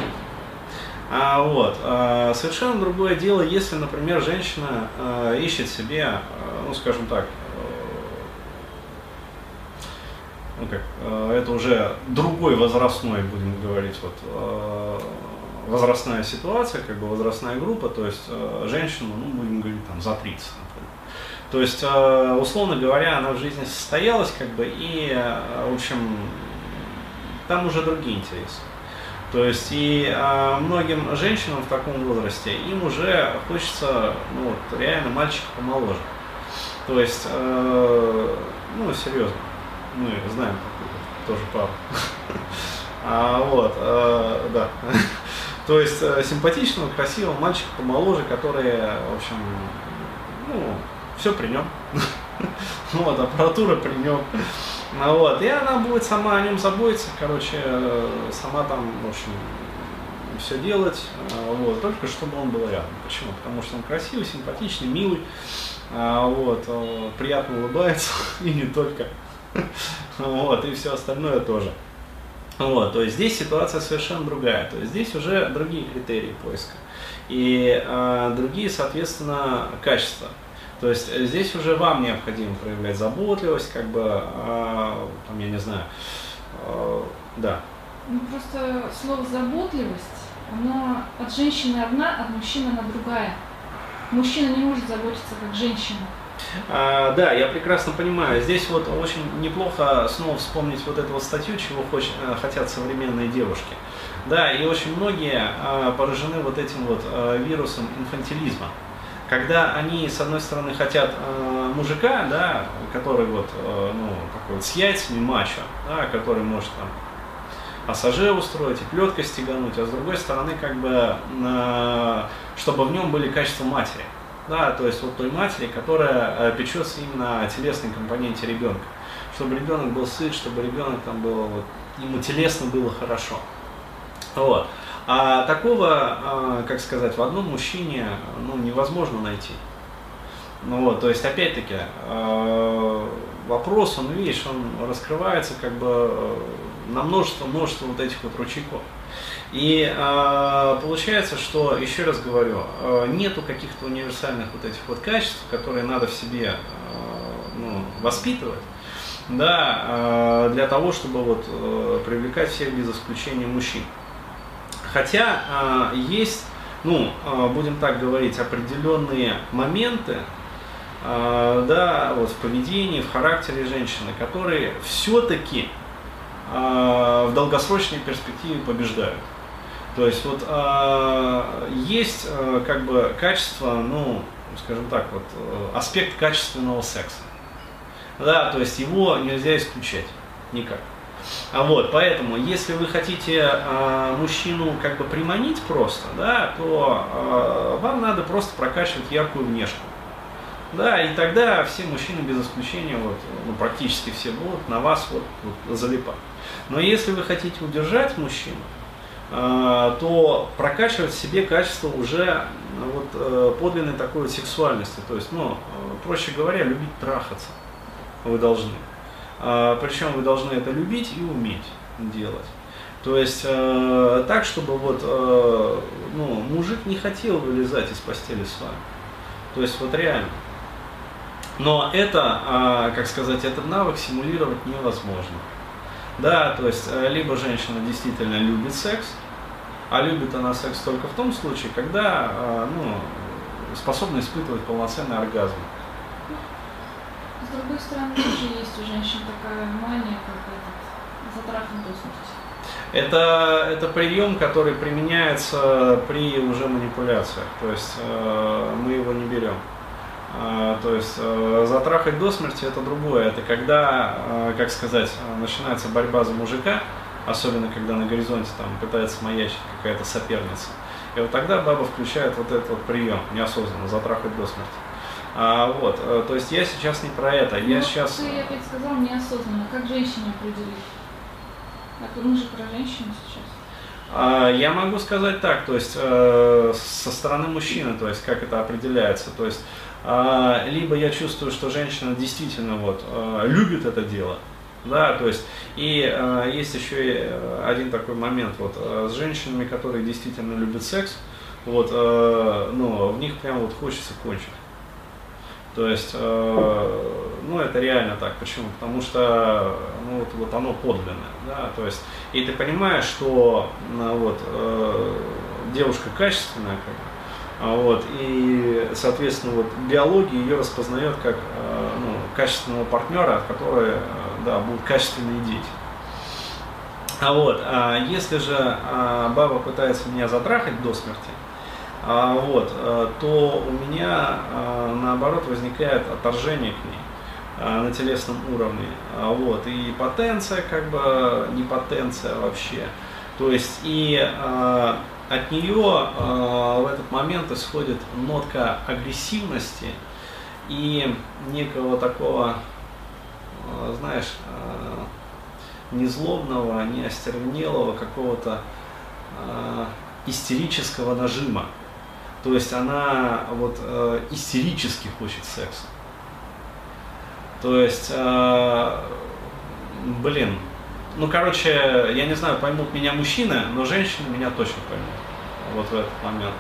А, 1.10 1.42
вот. 1.42 1.78
А, 1.84 2.34
совершенно 2.34 2.80
другое 2.80 3.16
дело, 3.16 3.42
если, 3.42 3.76
например, 3.76 4.22
женщина 4.22 4.90
а, 5.00 5.36
ищет 5.36 5.70
себе, 5.70 6.04
а, 6.06 6.22
ну, 6.68 6.74
скажем 6.74 7.08
так, 7.08 7.26
ну 10.60 10.66
как, 10.66 10.82
это 11.32 11.52
уже 11.52 11.96
другой 12.08 12.56
возрастной, 12.56 13.22
будем 13.22 13.62
говорить, 13.62 13.96
вот, 14.02 15.04
возрастная 15.68 16.24
ситуация, 16.24 16.82
как 16.82 16.98
бы 16.98 17.08
возрастная 17.08 17.58
группа, 17.58 17.90
то 17.90 18.08
есть 18.08 18.28
женщину, 18.66 19.10
ну, 19.16 19.40
будем 19.40 19.62
говорить, 19.62 19.88
там, 19.88 20.02
за 20.02 20.16
30, 20.16 20.24
например. 20.24 20.88
То 21.52 21.62
есть, 21.62 21.82
э, 21.82 22.38
условно 22.42 22.76
говоря, 22.76 23.20
она 23.20 23.32
в 23.32 23.38
жизни 23.38 23.64
состоялась, 23.64 24.34
как 24.38 24.50
бы, 24.50 24.66
и, 24.68 25.10
э, 25.12 25.70
в 25.70 25.76
общем, 25.76 25.98
там 27.48 27.68
уже 27.68 27.82
другие 27.84 28.18
интересы. 28.18 28.60
То 29.32 29.44
есть 29.44 29.68
и 29.72 30.10
а, 30.16 30.60
многим 30.60 31.14
женщинам 31.16 31.62
в 31.62 31.68
таком 31.68 32.06
возрасте 32.06 32.56
им 32.56 32.86
уже 32.86 33.34
хочется, 33.50 34.14
ну 34.34 34.50
вот, 34.50 34.80
реально 34.80 35.10
мальчика 35.10 35.48
помоложе. 35.58 36.00
То 36.88 37.02
есть, 37.02 37.28
э, 37.30 38.36
ну 38.78 38.94
серьезно, 38.94 39.36
мы 39.96 40.10
знаем 40.34 40.56
тоже 41.26 41.42
пару. 41.54 41.70
А, 43.10 43.40
вот, 43.40 43.74
э, 43.78 44.50
да. 44.54 44.68
То 45.68 45.80
есть 45.80 46.00
симпатичного, 46.28 46.90
красивого 46.90 47.40
мальчика 47.40 47.70
помоложе, 47.78 48.24
который, 48.24 48.72
в 48.72 49.16
общем, 49.16 49.38
ну, 50.48 50.76
все 51.18 51.34
при 51.34 51.48
нем. 51.48 51.66
Вот, 52.94 53.20
аппаратура 53.20 53.76
при 53.76 53.94
нем. 53.96 54.22
Ну, 54.94 55.18
вот, 55.20 55.42
и 55.42 55.48
она 55.48 55.80
будет 55.80 56.04
сама 56.04 56.38
о 56.38 56.42
нем 56.42 56.58
заботиться, 56.58 57.10
короче, 57.20 57.62
сама 58.32 58.64
там, 58.64 58.90
в 59.04 59.10
общем, 59.10 59.32
все 60.40 60.58
делать, 60.60 61.04
а, 61.34 61.54
вот, 61.54 61.82
только 61.82 62.08
чтобы 62.08 62.40
он 62.40 62.52
был 62.52 62.62
рядом. 62.70 62.90
Почему? 63.06 63.32
Потому 63.34 63.62
что 63.62 63.76
он 63.76 63.84
красивый, 63.84 64.26
симпатичный, 64.26 64.88
милый, 64.88 65.20
а, 65.92 66.26
вот, 66.28 66.66
приятно 67.18 67.60
улыбается, 67.60 68.12
и 68.44 68.54
не 68.54 68.66
только. 68.66 69.08
Вот, 70.18 70.64
и 70.66 70.74
все 70.74 70.94
остальное 70.94 71.40
тоже. 71.42 71.72
Вот, 72.58 72.94
то 72.94 73.02
есть 73.04 73.16
здесь 73.16 73.38
ситуация 73.38 73.82
совершенно 73.82 74.24
другая, 74.24 74.70
то 74.70 74.78
есть 74.78 74.92
здесь 74.92 75.14
уже 75.14 75.50
другие 75.50 75.84
критерии 75.84 76.34
поиска 76.44 76.74
и 77.30 77.84
э, 77.86 78.34
другие, 78.36 78.70
соответственно, 78.70 79.70
качества. 79.82 80.30
То 80.80 80.90
есть 80.90 81.10
э, 81.12 81.26
здесь 81.26 81.56
уже 81.56 81.76
вам 81.76 82.04
необходимо 82.04 82.54
проявлять 82.56 82.98
заботливость, 82.98 83.74
как 83.74 83.86
бы, 83.88 84.02
э, 84.02 85.08
там, 85.28 85.40
я 85.40 85.50
не 85.50 85.58
знаю, 85.58 85.84
э, 86.66 87.02
да. 87.38 87.62
Ну 88.10 88.20
просто 88.20 88.90
слово 88.94 89.26
заботливость, 89.26 90.04
оно 90.52 91.04
от 91.20 91.36
женщины 91.36 91.82
одна, 91.82 92.22
от 92.22 92.30
мужчины 92.30 92.70
она 92.72 92.84
другая. 92.94 93.34
Мужчина 94.12 94.56
не 94.56 94.64
может 94.64 94.88
заботиться 94.88 95.36
как 95.42 95.54
женщина. 95.54 96.00
А, 96.70 97.14
да, 97.14 97.34
я 97.34 97.48
прекрасно 97.48 97.92
понимаю. 97.94 98.42
Здесь 98.42 98.70
вот 98.70 98.88
очень 98.88 99.22
неплохо 99.42 100.08
снова 100.08 100.38
вспомнить 100.38 100.86
вот 100.86 100.98
эту 100.98 101.12
вот 101.12 101.24
статью, 101.24 101.58
чего 101.58 101.84
хоч, 101.90 102.10
э, 102.22 102.36
хотят 102.40 102.70
современные 102.70 103.28
девушки. 103.28 103.74
Да, 104.28 104.52
и 104.52 104.66
очень 104.66 104.96
многие 104.96 105.42
а, 105.42 105.92
поражены 105.92 106.40
вот 106.42 106.58
этим 106.58 106.86
вот 106.86 107.02
а, 107.06 107.38
вирусом 107.38 107.88
инфантилизма 108.00 108.68
когда 109.30 109.74
они, 109.74 110.08
с 110.08 110.22
одной 110.22 110.40
стороны, 110.40 110.74
хотят 110.74 111.12
э, 111.18 111.72
мужика, 111.76 112.28
да, 112.30 112.66
который 112.94 113.26
вот, 113.26 113.50
э, 113.54 113.92
ну, 113.94 114.10
такой 114.34 114.56
вот 114.56 114.66
с 114.66 114.76
яйцами 114.76 115.20
мачо, 115.20 115.62
да, 115.88 116.06
который 116.06 116.44
может 116.44 116.70
там 116.80 116.88
ассаже 117.88 118.32
устроить 118.32 118.82
и 118.82 118.96
плеткой 118.96 119.24
стегануть, 119.24 119.78
а 119.78 119.86
с 119.86 119.90
другой 119.90 120.18
стороны, 120.18 120.54
как 120.60 120.76
бы, 120.78 121.16
э, 121.44 122.24
чтобы 122.56 122.86
в 122.86 122.92
нем 122.92 123.12
были 123.12 123.30
качества 123.30 123.66
матери, 123.66 124.04
да, 124.48 124.72
то 124.72 124.88
есть 124.88 125.02
вот 125.04 125.18
той 125.18 125.30
матери, 125.30 125.68
которая 125.68 126.36
э, 126.40 126.56
печется 126.58 127.02
именно 127.02 127.42
о 127.42 127.48
телесной 127.48 127.92
компоненте 127.92 128.48
ребенка, 128.48 128.86
чтобы 129.36 129.56
ребенок 129.56 129.92
был 129.92 130.08
сыт, 130.08 130.34
чтобы 130.34 130.62
ребенок 130.62 131.02
там 131.04 131.22
был, 131.22 131.48
вот, 131.48 131.66
ему 131.98 132.22
телесно 132.22 132.68
было 132.68 132.92
хорошо. 132.92 133.40
Вот. 134.36 134.68
А 135.08 135.44
такого, 135.44 135.90
а, 135.90 136.66
как 136.68 136.82
сказать, 136.82 137.18
в 137.18 137.22
одном 137.22 137.46
мужчине 137.46 138.08
ну, 138.46 138.58
невозможно 138.58 139.22
найти. 139.22 139.54
Ну 140.64 140.84
вот, 140.84 141.00
то 141.00 141.08
есть, 141.08 141.24
опять-таки, 141.24 141.76
а, 142.04 143.10
вопрос, 143.48 143.98
он, 143.98 144.12
видишь, 144.12 144.46
он 144.46 144.88
раскрывается 144.88 145.54
как 145.62 145.72
бы 145.74 146.38
на 146.90 147.04
множество, 147.04 147.46
множество 147.46 147.86
вот 147.86 148.00
этих 148.00 148.22
вот 148.24 148.36
ручейков. 148.38 148.82
И 149.54 149.90
э, 149.90 150.80
получается, 150.82 151.38
что, 151.38 151.78
еще 151.78 152.04
раз 152.04 152.20
говорю, 152.20 152.64
э, 152.82 153.08
нету 153.14 153.42
каких-то 153.42 153.86
универсальных 153.86 154.48
вот 154.54 154.66
этих 154.66 154.80
вот 154.88 155.00
качеств, 155.00 155.42
которые 155.50 155.86
надо 155.86 156.08
в 156.08 156.14
себе 156.14 156.48
э, 156.48 156.56
ну, 157.58 157.82
воспитывать, 158.02 158.60
да, 159.30 159.86
э, 159.88 160.50
для 160.54 160.68
того, 160.68 160.92
чтобы 160.92 161.24
вот 161.24 161.46
э, 161.48 162.00
привлекать 162.06 162.50
всех 162.50 162.74
без 162.74 162.90
исключения 162.90 163.48
мужчин. 163.48 163.84
Хотя 164.98 165.92
э, 165.94 165.96
есть, 165.96 166.44
ну, 166.84 167.12
э, 167.24 167.48
будем 167.50 167.76
так 167.76 168.00
говорить, 168.00 168.40
определенные 168.40 169.36
моменты, 169.52 170.18
э, 171.04 171.66
да, 171.68 172.14
вот 172.16 172.32
в 172.32 172.36
поведении, 172.38 173.02
в 173.02 173.12
характере 173.12 173.68
женщины, 173.68 174.12
которые 174.18 174.74
все-таки 174.84 175.70
э, 176.52 177.26
в 177.30 177.32
долгосрочной 177.36 178.00
перспективе 178.00 178.60
побеждают. 178.66 179.20
То 179.96 180.08
есть 180.08 180.26
вот 180.26 180.44
э, 180.48 181.68
есть 181.86 182.26
э, 182.32 182.64
как 182.66 182.84
бы 182.86 183.14
качество, 183.20 183.76
ну, 183.76 184.24
скажем 184.66 184.90
так, 184.90 185.06
вот 185.14 185.26
э, 185.36 185.78
аспект 185.78 186.18
качественного 186.18 186.82
секса. 186.82 187.22
Да, 188.18 188.52
то 188.52 188.58
есть 188.58 188.80
его 188.80 189.18
нельзя 189.18 189.58
исключать 189.58 190.08
никак. 190.54 190.80
А 191.52 191.64
вот, 191.64 191.92
поэтому, 191.92 192.38
если 192.38 192.74
вы 192.74 192.88
хотите 192.88 193.50
э, 193.52 194.16
мужчину 194.20 194.76
как 194.82 194.98
бы 194.98 195.04
приманить 195.04 195.62
просто, 195.62 196.08
да, 196.18 196.54
то 196.58 197.06
э, 197.14 197.80
вам 197.82 198.02
надо 198.02 198.24
просто 198.24 198.56
прокачивать 198.56 199.10
яркую 199.12 199.46
внешку. 199.46 199.80
Да, 200.74 201.02
и 201.02 201.16
тогда 201.16 201.64
все 201.64 201.84
мужчины 201.84 202.20
без 202.22 202.42
исключения, 202.42 202.98
вот, 202.98 203.16
ну, 203.46 203.54
практически 203.54 204.12
все 204.12 204.32
будут 204.32 204.68
на 204.68 204.82
вас 204.82 205.08
вот, 205.12 205.24
вот 205.44 205.78
залипать. 205.78 206.16
Но 206.70 206.80
если 206.80 207.12
вы 207.12 207.24
хотите 207.24 207.64
удержать 207.64 208.18
мужчину, 208.18 208.58
а, 209.32 209.98
то 210.00 210.50
прокачивать 210.58 211.12
в 211.12 211.20
себе 211.20 211.44
качество 211.44 211.88
уже 211.88 212.48
вот, 212.94 213.08
э, 213.14 213.54
подлинной 213.60 213.94
такой 213.94 214.24
вот 214.24 214.32
сексуальности. 214.32 215.00
То 215.08 215.16
есть, 215.16 215.32
ну, 215.32 215.58
проще 216.04 216.32
говоря, 216.32 216.64
любить 216.64 216.98
трахаться 217.00 217.48
вы 218.24 218.38
должны. 218.38 218.72
А, 219.40 219.76
Причем 219.78 220.14
вы 220.14 220.22
должны 220.22 220.54
это 220.54 220.72
любить 220.72 221.14
и 221.18 221.22
уметь 221.22 221.64
делать. 222.00 222.46
То 223.04 223.18
есть 223.18 223.44
э, 223.46 224.26
так, 224.28 224.44
чтобы 224.44 224.78
вот, 224.78 225.00
э, 225.02 225.80
ну, 226.16 226.26
мужик 226.26 226.80
не 226.86 226.96
хотел 226.96 227.38
вылезать 227.38 227.92
из 227.92 228.00
постели 228.00 228.44
с 228.44 228.60
вами. 228.60 228.76
То 229.56 229.62
есть 229.62 229.80
вот 229.80 229.94
реально. 229.94 230.30
Но 231.60 231.90
это, 231.94 232.42
а, 232.46 232.92
как 232.92 233.08
сказать, 233.08 233.44
этот 233.44 233.66
навык 233.68 233.98
симулировать 233.98 234.64
невозможно. 234.66 235.38
Да, 236.20 236.56
то 236.56 236.68
есть 236.68 236.90
э, 236.92 237.10
либо 237.10 237.36
женщина 237.38 237.80
действительно 237.86 238.38
любит 238.38 238.74
секс, 238.74 239.14
а 239.90 240.02
любит 240.02 240.34
она 240.36 240.54
секс 240.54 240.80
только 240.80 241.08
в 241.08 241.14
том 241.14 241.32
случае, 241.32 241.72
когда 241.74 242.32
э, 242.32 242.68
ну, 242.76 242.96
способна 243.76 244.20
испытывать 244.20 244.62
полноценный 244.62 245.18
оргазм. 245.18 245.56
Другой 247.58 247.80
стороны, 247.80 248.16
тоже 248.16 248.60
есть 248.60 248.78
у 248.82 248.86
женщин 248.86 249.20
такая 249.26 249.66
мания, 249.66 250.18
как 250.26 250.42
этот, 250.48 251.36
затрахан 251.36 251.78
до 251.84 251.90
смерти. 251.90 252.38
Это, 252.94 253.70
это 253.72 253.88
прием, 253.90 254.38
который 254.38 254.74
применяется 254.74 256.00
при 256.08 256.40
уже 256.40 256.68
манипуляциях, 256.68 257.48
то 257.60 257.70
есть 257.70 257.96
э, 258.00 258.76
мы 258.84 258.94
его 258.94 259.12
не 259.12 259.26
берем. 259.26 259.56
А, 260.40 260.78
то 260.82 260.94
есть 260.96 261.16
э, 261.18 261.66
затрахать 261.68 262.20
до 262.20 262.32
смерти 262.32 262.66
это 262.66 262.82
другое. 262.82 263.26
Это 263.26 263.42
когда, 263.42 264.18
э, 264.30 264.54
как 264.58 264.70
сказать, 264.70 265.12
начинается 265.40 265.88
борьба 265.90 266.24
за 266.24 266.34
мужика, 266.34 266.82
особенно 267.26 267.68
когда 267.70 267.94
на 267.94 268.06
горизонте 268.06 268.50
там 268.58 268.68
пытается 268.80 269.24
маячить 269.24 269.58
какая-то 269.78 270.06
соперница. 270.06 270.70
И 271.16 271.20
вот 271.20 271.32
тогда 271.32 271.62
баба 271.62 271.86
включает 271.86 272.38
вот 272.38 272.52
этот 272.52 272.70
вот 272.70 272.82
прием 272.84 273.20
неосознанно, 273.34 273.88
затрахать 273.88 274.36
до 274.38 274.46
смерти. 274.46 274.87
А, 275.40 275.72
вот, 275.72 276.00
э, 276.04 276.24
то 276.28 276.34
есть 276.34 276.52
я 276.52 276.66
сейчас 276.66 277.04
не 277.04 277.10
про 277.10 277.32
это, 277.32 277.60
я 277.60 277.78
Ну, 277.78 277.84
сейчас... 277.84 278.16
Ты 278.16 278.40
опять 278.40 278.66
сказал 278.66 278.96
неосознанно. 278.96 279.68
Как 279.72 279.88
женщине 279.88 280.34
определить? 280.36 280.74
Так, 282.00 282.10
мы 282.24 282.36
же 282.36 282.46
про 282.46 282.66
женщину 282.76 283.14
сейчас. 283.28 283.44
А, 284.12 284.50
Я 284.50 284.74
могу 284.74 284.98
сказать 284.98 285.40
так, 285.40 285.66
то 285.68 285.76
есть 285.76 285.96
э, 285.96 286.74
со 286.76 287.12
стороны 287.12 287.50
мужчины, 287.50 287.94
то 288.00 288.08
есть 288.08 288.26
как 288.26 288.42
это 288.42 288.62
определяется, 288.62 289.30
то 289.30 289.46
есть 289.46 289.62
а, 290.04 290.66
либо 290.70 290.96
я 290.96 291.12
чувствую, 291.12 291.52
что 291.52 291.70
женщина 291.70 292.16
действительно 292.16 292.78
вот 292.78 293.04
э, 293.08 293.44
любит 293.48 293.86
это 293.86 294.02
дело, 294.02 294.38
да, 294.86 295.18
то 295.18 295.28
есть 295.28 295.46
и 295.76 296.10
э, 296.12 296.52
есть 296.52 296.74
еще 296.74 296.96
э, 297.00 297.64
один 297.68 297.92
такой 297.92 298.16
момент 298.16 298.56
вот 298.58 298.74
э, 298.78 299.08
с 299.12 299.16
женщинами, 299.16 299.66
которые 299.66 300.04
действительно 300.04 300.58
любят 300.58 300.82
секс, 300.82 301.18
вот, 301.66 301.90
э, 301.92 302.72
ну, 302.74 303.10
в 303.10 303.20
них 303.20 303.36
прям 303.38 303.60
вот 303.60 303.74
хочется 303.80 304.14
кончить. 304.24 304.48
То 305.78 305.88
есть, 305.88 306.10
э, 306.14 307.12
ну, 307.48 307.60
это 307.60 307.80
реально 307.80 308.18
так. 308.20 308.34
Почему? 308.40 308.66
Потому 308.80 309.00
что, 309.00 309.78
ну, 310.10 310.18
вот, 310.18 310.28
вот 310.34 310.54
оно 310.56 310.74
подлинное, 310.74 311.16
да, 311.46 311.70
то 311.76 311.86
есть, 311.86 312.04
и 312.34 312.44
ты 312.44 312.52
понимаешь, 312.52 313.04
что, 313.04 313.70
ну, 313.94 314.18
вот, 314.18 314.40
э, 314.48 315.14
девушка 315.76 316.10
качественная, 316.18 316.78
как 316.78 316.96
а 317.60 317.76
вот, 317.76 318.06
и, 318.20 318.90
соответственно, 318.94 319.54
вот, 319.54 319.66
биология 319.90 320.40
ее 320.40 320.58
распознает 320.58 321.16
как, 321.22 321.36
э, 321.36 321.90
ну, 322.00 322.14
качественного 322.36 322.86
партнера, 322.86 323.38
от 323.38 323.44
которого, 323.46 323.82
э, 323.82 323.98
да, 324.46 324.60
будут 324.60 324.82
качественные 324.82 325.44
дети. 325.46 325.70
А 327.20 327.34
вот, 327.34 327.62
а 327.64 327.98
если 327.98 328.38
же 328.38 328.56
а, 328.60 329.30
баба 329.30 329.58
пытается 329.58 330.08
меня 330.10 330.28
затрахать 330.28 330.82
до 330.84 330.94
смерти, 330.94 331.30
вот, 332.06 332.72
э, 332.74 333.08
то 333.20 333.64
у 333.68 333.72
меня 333.72 334.40
а, 334.54 334.96
наоборот 334.96 335.46
возникает 335.48 336.04
отторжение 336.12 336.72
к 336.72 336.86
ней 336.86 337.00
а, 337.60 337.84
на 337.84 337.92
телесном 337.92 338.38
уровне. 338.54 338.88
А, 339.18 339.32
вот, 339.32 339.66
и 339.66 339.94
потенция, 339.98 340.62
как 340.70 340.90
бы 340.90 341.50
не 341.54 341.64
потенция 341.64 342.36
вообще. 342.36 342.88
То 343.38 343.52
есть 343.52 343.80
и 343.84 344.20
а, 344.22 345.00
от 345.30 345.52
нее 345.52 345.84
а, 346.18 346.82
в 346.82 346.88
этот 346.88 347.12
момент 347.12 347.52
исходит 347.52 347.98
нотка 348.16 348.78
агрессивности 348.88 349.88
и 350.70 351.16
некого 351.52 351.98
такого, 351.98 352.56
а, 353.70 353.96
знаешь, 354.00 354.34
а, 354.48 355.06
не 355.92 356.06
злобного, 356.06 356.84
не 356.84 357.06
остервенелого 357.06 357.94
какого-то 357.94 358.62
а, 359.40 359.88
истерического 360.26 361.16
нажима. 361.16 361.66
То 362.48 362.54
есть 362.54 362.72
она 362.72 363.42
вот 363.52 363.78
э, 363.82 364.22
истерически 364.32 365.10
хочет 365.20 365.44
секса. 365.44 365.84
То 367.62 367.82
есть, 367.82 368.10
э, 368.16 369.04
блин, 370.24 370.58
ну 371.18 371.28
короче, 371.28 372.14
я 372.16 372.26
не 372.26 372.36
знаю, 372.36 372.58
поймут 372.60 372.94
меня 372.94 373.12
мужчины, 373.12 373.64
но 373.76 373.84
женщины 373.84 374.30
меня 374.30 374.50
точно 374.50 374.78
поймут 374.88 375.10
вот 375.76 375.88
в 375.90 375.94
этот 375.94 376.24
момент. 376.24 376.54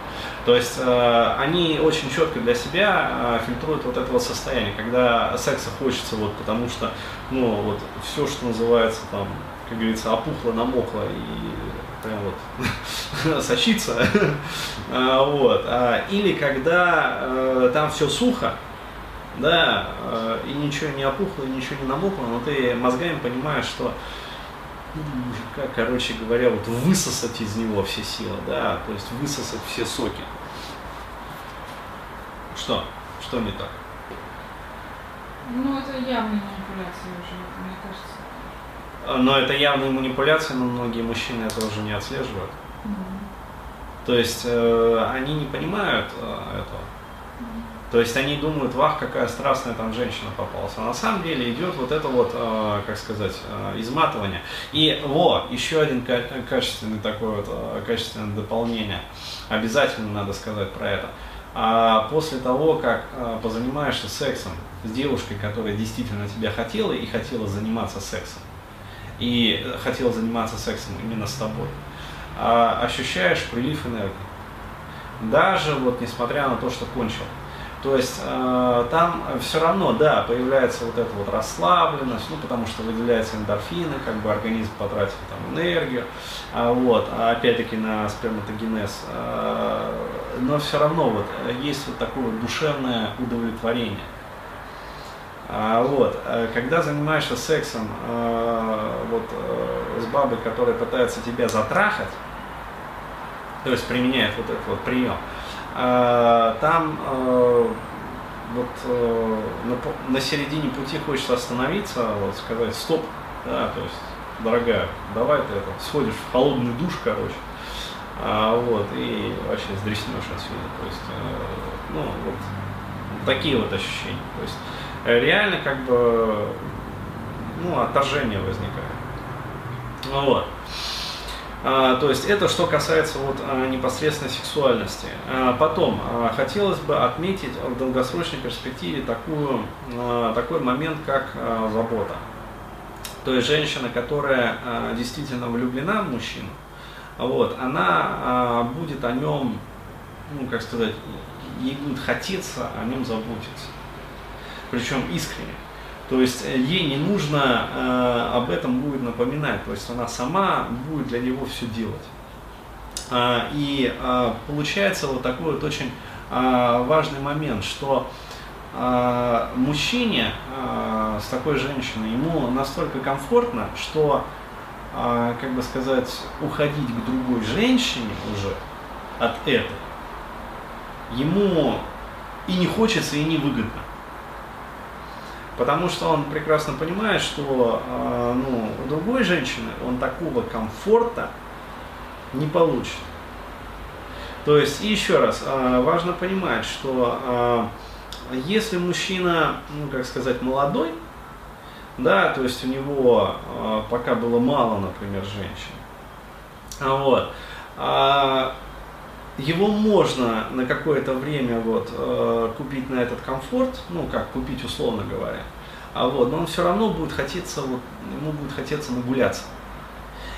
То 0.45 0.57
есть 0.57 0.77
э, 0.77 1.35
они 1.39 1.79
очень 1.81 2.09
четко 2.09 2.41
для 2.41 2.53
себя 2.53 3.09
э, 3.09 3.39
фильтруют 3.45 3.85
вот 3.85 3.95
это 3.95 4.11
вот 4.11 4.21
состояние, 4.21 4.73
когда 4.75 5.37
секса 5.37 5.69
хочется 5.79 6.17
вот 6.17 6.33
потому 6.33 6.67
что, 6.67 6.91
ну 7.31 7.47
вот 7.61 7.79
все, 8.03 8.27
что 8.27 8.47
называется 8.47 8.99
там, 9.09 9.29
как 9.69 9.77
говорится, 9.77 10.11
опухло, 10.11 10.51
намокло 10.51 11.03
и 11.05 11.86
прям 12.03 12.19
вот 12.23 13.43
сочится. 13.43 14.07
А, 14.89 15.21
вот. 15.25 15.63
А, 15.65 16.05
Или 16.09 16.31
когда 16.33 17.19
э, 17.19 17.71
там 17.73 17.91
все 17.91 18.07
сухо, 18.07 18.53
да, 19.37 19.89
э, 20.01 20.39
и 20.47 20.53
ничего 20.53 20.91
не 20.91 21.03
опухло, 21.03 21.43
и 21.43 21.47
ничего 21.47 21.75
не 21.81 21.87
намокло, 21.89 22.23
но 22.25 22.39
ты 22.39 22.73
мозгами 22.73 23.19
понимаешь, 23.19 23.65
что 23.65 23.93
мужика, 24.95 25.69
короче 25.75 26.13
говоря, 26.13 26.49
вот 26.49 26.65
высосать 26.67 27.39
из 27.41 27.55
него 27.57 27.83
все 27.83 28.03
силы, 28.03 28.37
да, 28.47 28.79
то 28.85 28.93
есть 28.93 29.11
высосать 29.21 29.59
все 29.67 29.85
соки. 29.85 30.23
Что? 32.55 32.83
Что 33.21 33.39
не 33.39 33.51
так? 33.51 33.69
Ну, 35.49 35.79
это 35.79 35.97
явная 35.97 36.41
манипуляция 36.41 37.11
уже, 37.19 37.35
мне 37.63 37.75
кажется. 37.81 38.26
Но 39.07 39.37
это 39.37 39.53
явные 39.53 39.89
манипуляции, 39.91 40.53
но 40.53 40.65
многие 40.65 41.01
мужчины 41.01 41.45
это 41.45 41.65
уже 41.65 41.81
не 41.81 41.93
отслеживают. 41.93 42.51
То 44.05 44.13
есть 44.13 44.43
э, 44.45 45.09
они 45.13 45.33
не 45.35 45.45
понимают 45.45 46.07
э, 46.21 46.31
этого. 46.59 46.79
То 47.91 47.99
есть 48.01 48.17
они 48.17 48.35
думают, 48.35 48.73
вах, 48.73 48.99
какая 48.99 49.27
страстная 49.29 49.73
там 49.73 49.93
женщина 49.93 50.29
попалась. 50.35 50.73
А 50.77 50.81
на 50.81 50.93
самом 50.93 51.23
деле 51.23 51.51
идет 51.51 51.73
вот 51.75 51.91
это 51.91 52.07
вот, 52.07 52.31
э, 52.33 52.81
как 52.85 52.97
сказать, 52.97 53.33
э, 53.49 53.79
изматывание. 53.79 54.41
И 54.73 55.01
во, 55.05 55.47
еще 55.51 55.81
один 55.81 56.01
ка- 56.03 56.23
качественный 56.49 56.99
такой 56.99 57.29
вот, 57.35 57.45
э, 57.49 57.81
качественное 57.85 58.33
дополнение. 58.35 59.01
Обязательно 59.49 60.11
надо 60.11 60.33
сказать 60.33 60.71
про 60.73 60.89
это. 60.89 61.07
А 61.53 62.07
после 62.09 62.39
того, 62.39 62.75
как 62.75 63.05
э, 63.15 63.39
позанимаешься 63.41 64.09
сексом 64.09 64.51
с 64.83 64.91
девушкой, 64.91 65.37
которая 65.41 65.75
действительно 65.75 66.27
тебя 66.29 66.51
хотела 66.51 66.91
и 66.93 67.05
хотела 67.05 67.47
заниматься 67.47 67.99
сексом, 67.99 68.41
и 69.19 69.65
хотела 69.83 70.11
заниматься 70.11 70.57
сексом 70.57 70.93
именно 71.03 71.25
с 71.25 71.33
тобой, 71.33 71.67
а, 72.39 72.81
ощущаешь 72.83 73.43
прилив 73.51 73.85
энергии. 73.85 74.11
Даже 75.21 75.73
вот 75.75 75.99
несмотря 76.01 76.47
на 76.47 76.57
то, 76.57 76.69
что 76.69 76.85
кончил. 76.85 77.23
То 77.83 77.95
есть 77.95 78.21
э, 78.25 78.87
там 78.89 79.23
все 79.39 79.59
равно, 79.59 79.93
да, 79.93 80.23
появляется 80.27 80.85
вот 80.85 80.97
эта 80.97 81.13
вот 81.13 81.29
расслабленность, 81.29 82.25
ну, 82.29 82.37
потому 82.37 82.65
что 82.65 82.81
выделяются 82.81 83.37
эндорфины, 83.37 83.93
как 84.03 84.15
бы 84.15 84.31
организм 84.31 84.71
потратил 84.79 85.13
там 85.29 85.53
энергию, 85.53 86.03
а, 86.53 86.73
вот, 86.73 87.07
а 87.11 87.31
опять-таки 87.31 87.77
на 87.77 88.09
сперматогенез. 88.09 89.05
Э, 89.13 89.93
но 90.39 90.57
все 90.57 90.79
равно 90.79 91.09
вот 91.09 91.25
есть 91.61 91.87
вот 91.87 91.97
такое 91.97 92.31
душевное 92.41 93.11
удовлетворение. 93.19 93.99
А, 95.49 95.81
вот, 95.81 96.19
э, 96.25 96.49
когда 96.53 96.81
занимаешься 96.81 97.37
сексом 97.37 97.87
э, 98.05 98.91
вот, 99.09 99.23
э, 99.31 100.01
с 100.01 100.05
бабой, 100.07 100.37
которая 100.39 100.75
пытается 100.75 101.21
тебя 101.21 101.47
затрахать, 101.47 102.09
то 103.63 103.71
есть 103.71 103.87
применяет 103.87 104.35
вот 104.35 104.49
этот 104.49 104.67
вот 104.67 104.79
прием, 104.81 105.15
там 105.73 106.97
вот 108.53 108.67
на, 110.07 110.21
середине 110.21 110.69
пути 110.69 110.97
хочется 111.05 111.33
остановиться, 111.33 112.07
вот, 112.21 112.35
сказать 112.35 112.73
стоп, 112.73 113.03
да, 113.45 113.69
то 113.75 113.81
есть, 113.81 113.95
дорогая, 114.39 114.87
давай 115.13 115.39
ты 115.39 115.53
это, 115.53 115.69
сходишь 115.83 116.13
в 116.13 116.31
холодный 116.31 116.73
душ, 116.75 116.93
короче, 117.03 117.35
а, 118.23 118.55
вот, 118.55 118.87
и 118.95 119.35
вообще 119.47 119.67
сдреснешь 119.81 120.29
отсюда, 120.33 120.67
то 120.79 120.85
есть, 120.87 121.01
ну, 121.93 122.01
вот, 122.01 122.35
такие 123.25 123.57
вот 123.57 123.71
ощущения, 123.71 124.17
то 124.37 124.43
есть, 124.43 124.57
реально 125.07 125.57
как 125.63 125.85
бы 125.85 126.47
ну, 127.63 127.79
отторжение 127.79 128.39
возникает. 128.39 128.73
Вот. 130.11 130.45
А, 131.63 131.95
то 131.95 132.09
есть 132.09 132.29
это 132.29 132.47
что 132.47 132.67
касается 132.67 133.17
вот, 133.19 133.37
а, 133.49 133.67
непосредственно 133.67 134.29
сексуальности. 134.29 135.07
А, 135.29 135.53
потом 135.53 135.99
а, 136.03 136.31
хотелось 136.35 136.79
бы 136.79 136.95
отметить 136.97 137.51
в 137.51 137.77
долгосрочной 137.77 138.39
перспективе 138.39 139.01
такую, 139.01 139.61
а, 139.93 140.33
такой 140.33 140.59
момент, 140.59 140.97
как 141.05 141.31
а, 141.35 141.69
забота. 141.73 142.13
То 143.25 143.33
есть 143.33 143.47
женщина, 143.47 143.89
которая 143.89 144.57
а, 144.63 144.93
действительно 144.93 145.47
влюблена 145.47 146.03
в 146.03 146.11
мужчину, 146.11 146.49
вот, 147.17 147.57
она 147.59 147.87
а, 147.89 148.63
будет 148.63 149.03
о 149.03 149.11
нем, 149.11 149.57
ну 150.39 150.47
как 150.47 150.61
сказать, 150.61 150.93
ей 151.59 151.75
будет 151.75 151.99
хотеться 151.99 152.69
о 152.79 152.85
нем 152.85 153.03
заботиться 153.03 153.67
причем 154.71 155.03
искренне. 155.13 155.53
То 156.09 156.21
есть 156.21 156.45
э, 156.45 156.57
ей 156.57 156.87
не 156.87 156.97
нужно 156.97 157.67
э, 157.75 158.29
об 158.35 158.49
этом 158.49 158.81
будет 158.81 159.03
напоминать, 159.03 159.63
то 159.65 159.71
есть 159.71 159.89
она 159.89 160.07
сама 160.07 160.67
будет 160.89 161.07
для 161.07 161.19
него 161.19 161.45
все 161.45 161.65
делать. 161.67 161.95
А, 163.09 163.47
и 163.53 163.93
а, 164.01 164.35
получается 164.47 165.07
вот 165.07 165.21
такой 165.21 165.53
вот 165.53 165.63
очень 165.63 165.91
а, 166.29 166.83
важный 166.83 167.19
момент, 167.21 167.63
что 167.63 168.09
а, 168.73 169.49
мужчине 169.55 170.31
а, 170.55 171.19
с 171.19 171.27
такой 171.27 171.57
женщиной 171.57 172.11
ему 172.11 172.51
настолько 172.51 172.99
комфортно, 172.99 173.69
что, 173.75 174.25
а, 174.93 175.35
как 175.39 175.53
бы 175.53 175.63
сказать, 175.63 176.21
уходить 176.41 176.87
к 176.87 177.05
другой 177.05 177.43
женщине 177.45 178.09
уже 178.33 178.53
от 179.19 179.35
этой 179.47 179.71
ему 181.15 181.75
и 182.47 182.53
не 182.53 182.67
хочется, 182.67 183.15
и 183.15 183.23
не 183.23 183.37
выгодно. 183.37 183.81
Потому 185.57 185.89
что 185.89 186.09
он 186.09 186.25
прекрасно 186.25 186.73
понимает, 186.73 187.21
что 187.21 187.81
э, 187.83 188.33
ну, 188.35 188.69
у 188.85 188.87
другой 188.89 189.23
женщины 189.23 189.71
он 189.85 189.97
такого 189.97 190.41
комфорта 190.41 191.29
не 192.33 192.45
получит. 192.45 192.97
То 194.45 194.57
есть, 194.57 194.83
и 194.83 194.87
еще 194.87 195.19
раз, 195.19 195.43
э, 195.45 195.81
важно 195.81 196.13
понимать, 196.13 196.63
что 196.63 197.19
э, 197.23 197.65
если 198.45 198.77
мужчина, 198.77 199.57
ну 199.75 199.87
как 199.89 200.05
сказать, 200.05 200.41
молодой, 200.41 200.91
да, 201.97 202.29
то 202.33 202.43
есть 202.43 202.63
у 202.63 202.67
него 202.67 203.35
э, 203.57 203.81
пока 203.89 204.15
было 204.15 204.39
мало, 204.39 204.79
например, 204.79 205.23
женщин, 205.25 205.73
вот, 206.79 207.33
его 209.37 209.67
можно 209.67 210.47
на 210.51 210.65
какое-то 210.65 211.13
время 211.13 211.59
вот, 211.59 211.89
э, 211.91 212.53
купить 212.57 212.89
на 212.89 212.99
этот 212.99 213.21
комфорт, 213.21 213.79
ну 213.89 214.07
как 214.11 214.29
купить 214.31 214.63
условно 214.63 215.03
говоря, 215.03 215.43
а 215.93 216.07
вот, 216.07 216.31
но 216.31 216.39
он 216.39 216.47
все 216.47 216.63
равно 216.63 216.89
будет 216.89 217.11
хотеться, 217.11 217.61
вот, 217.61 217.81
ему 218.19 218.31
будет 218.31 218.51
хотеться 218.53 218.91
нагуляться. 218.91 219.43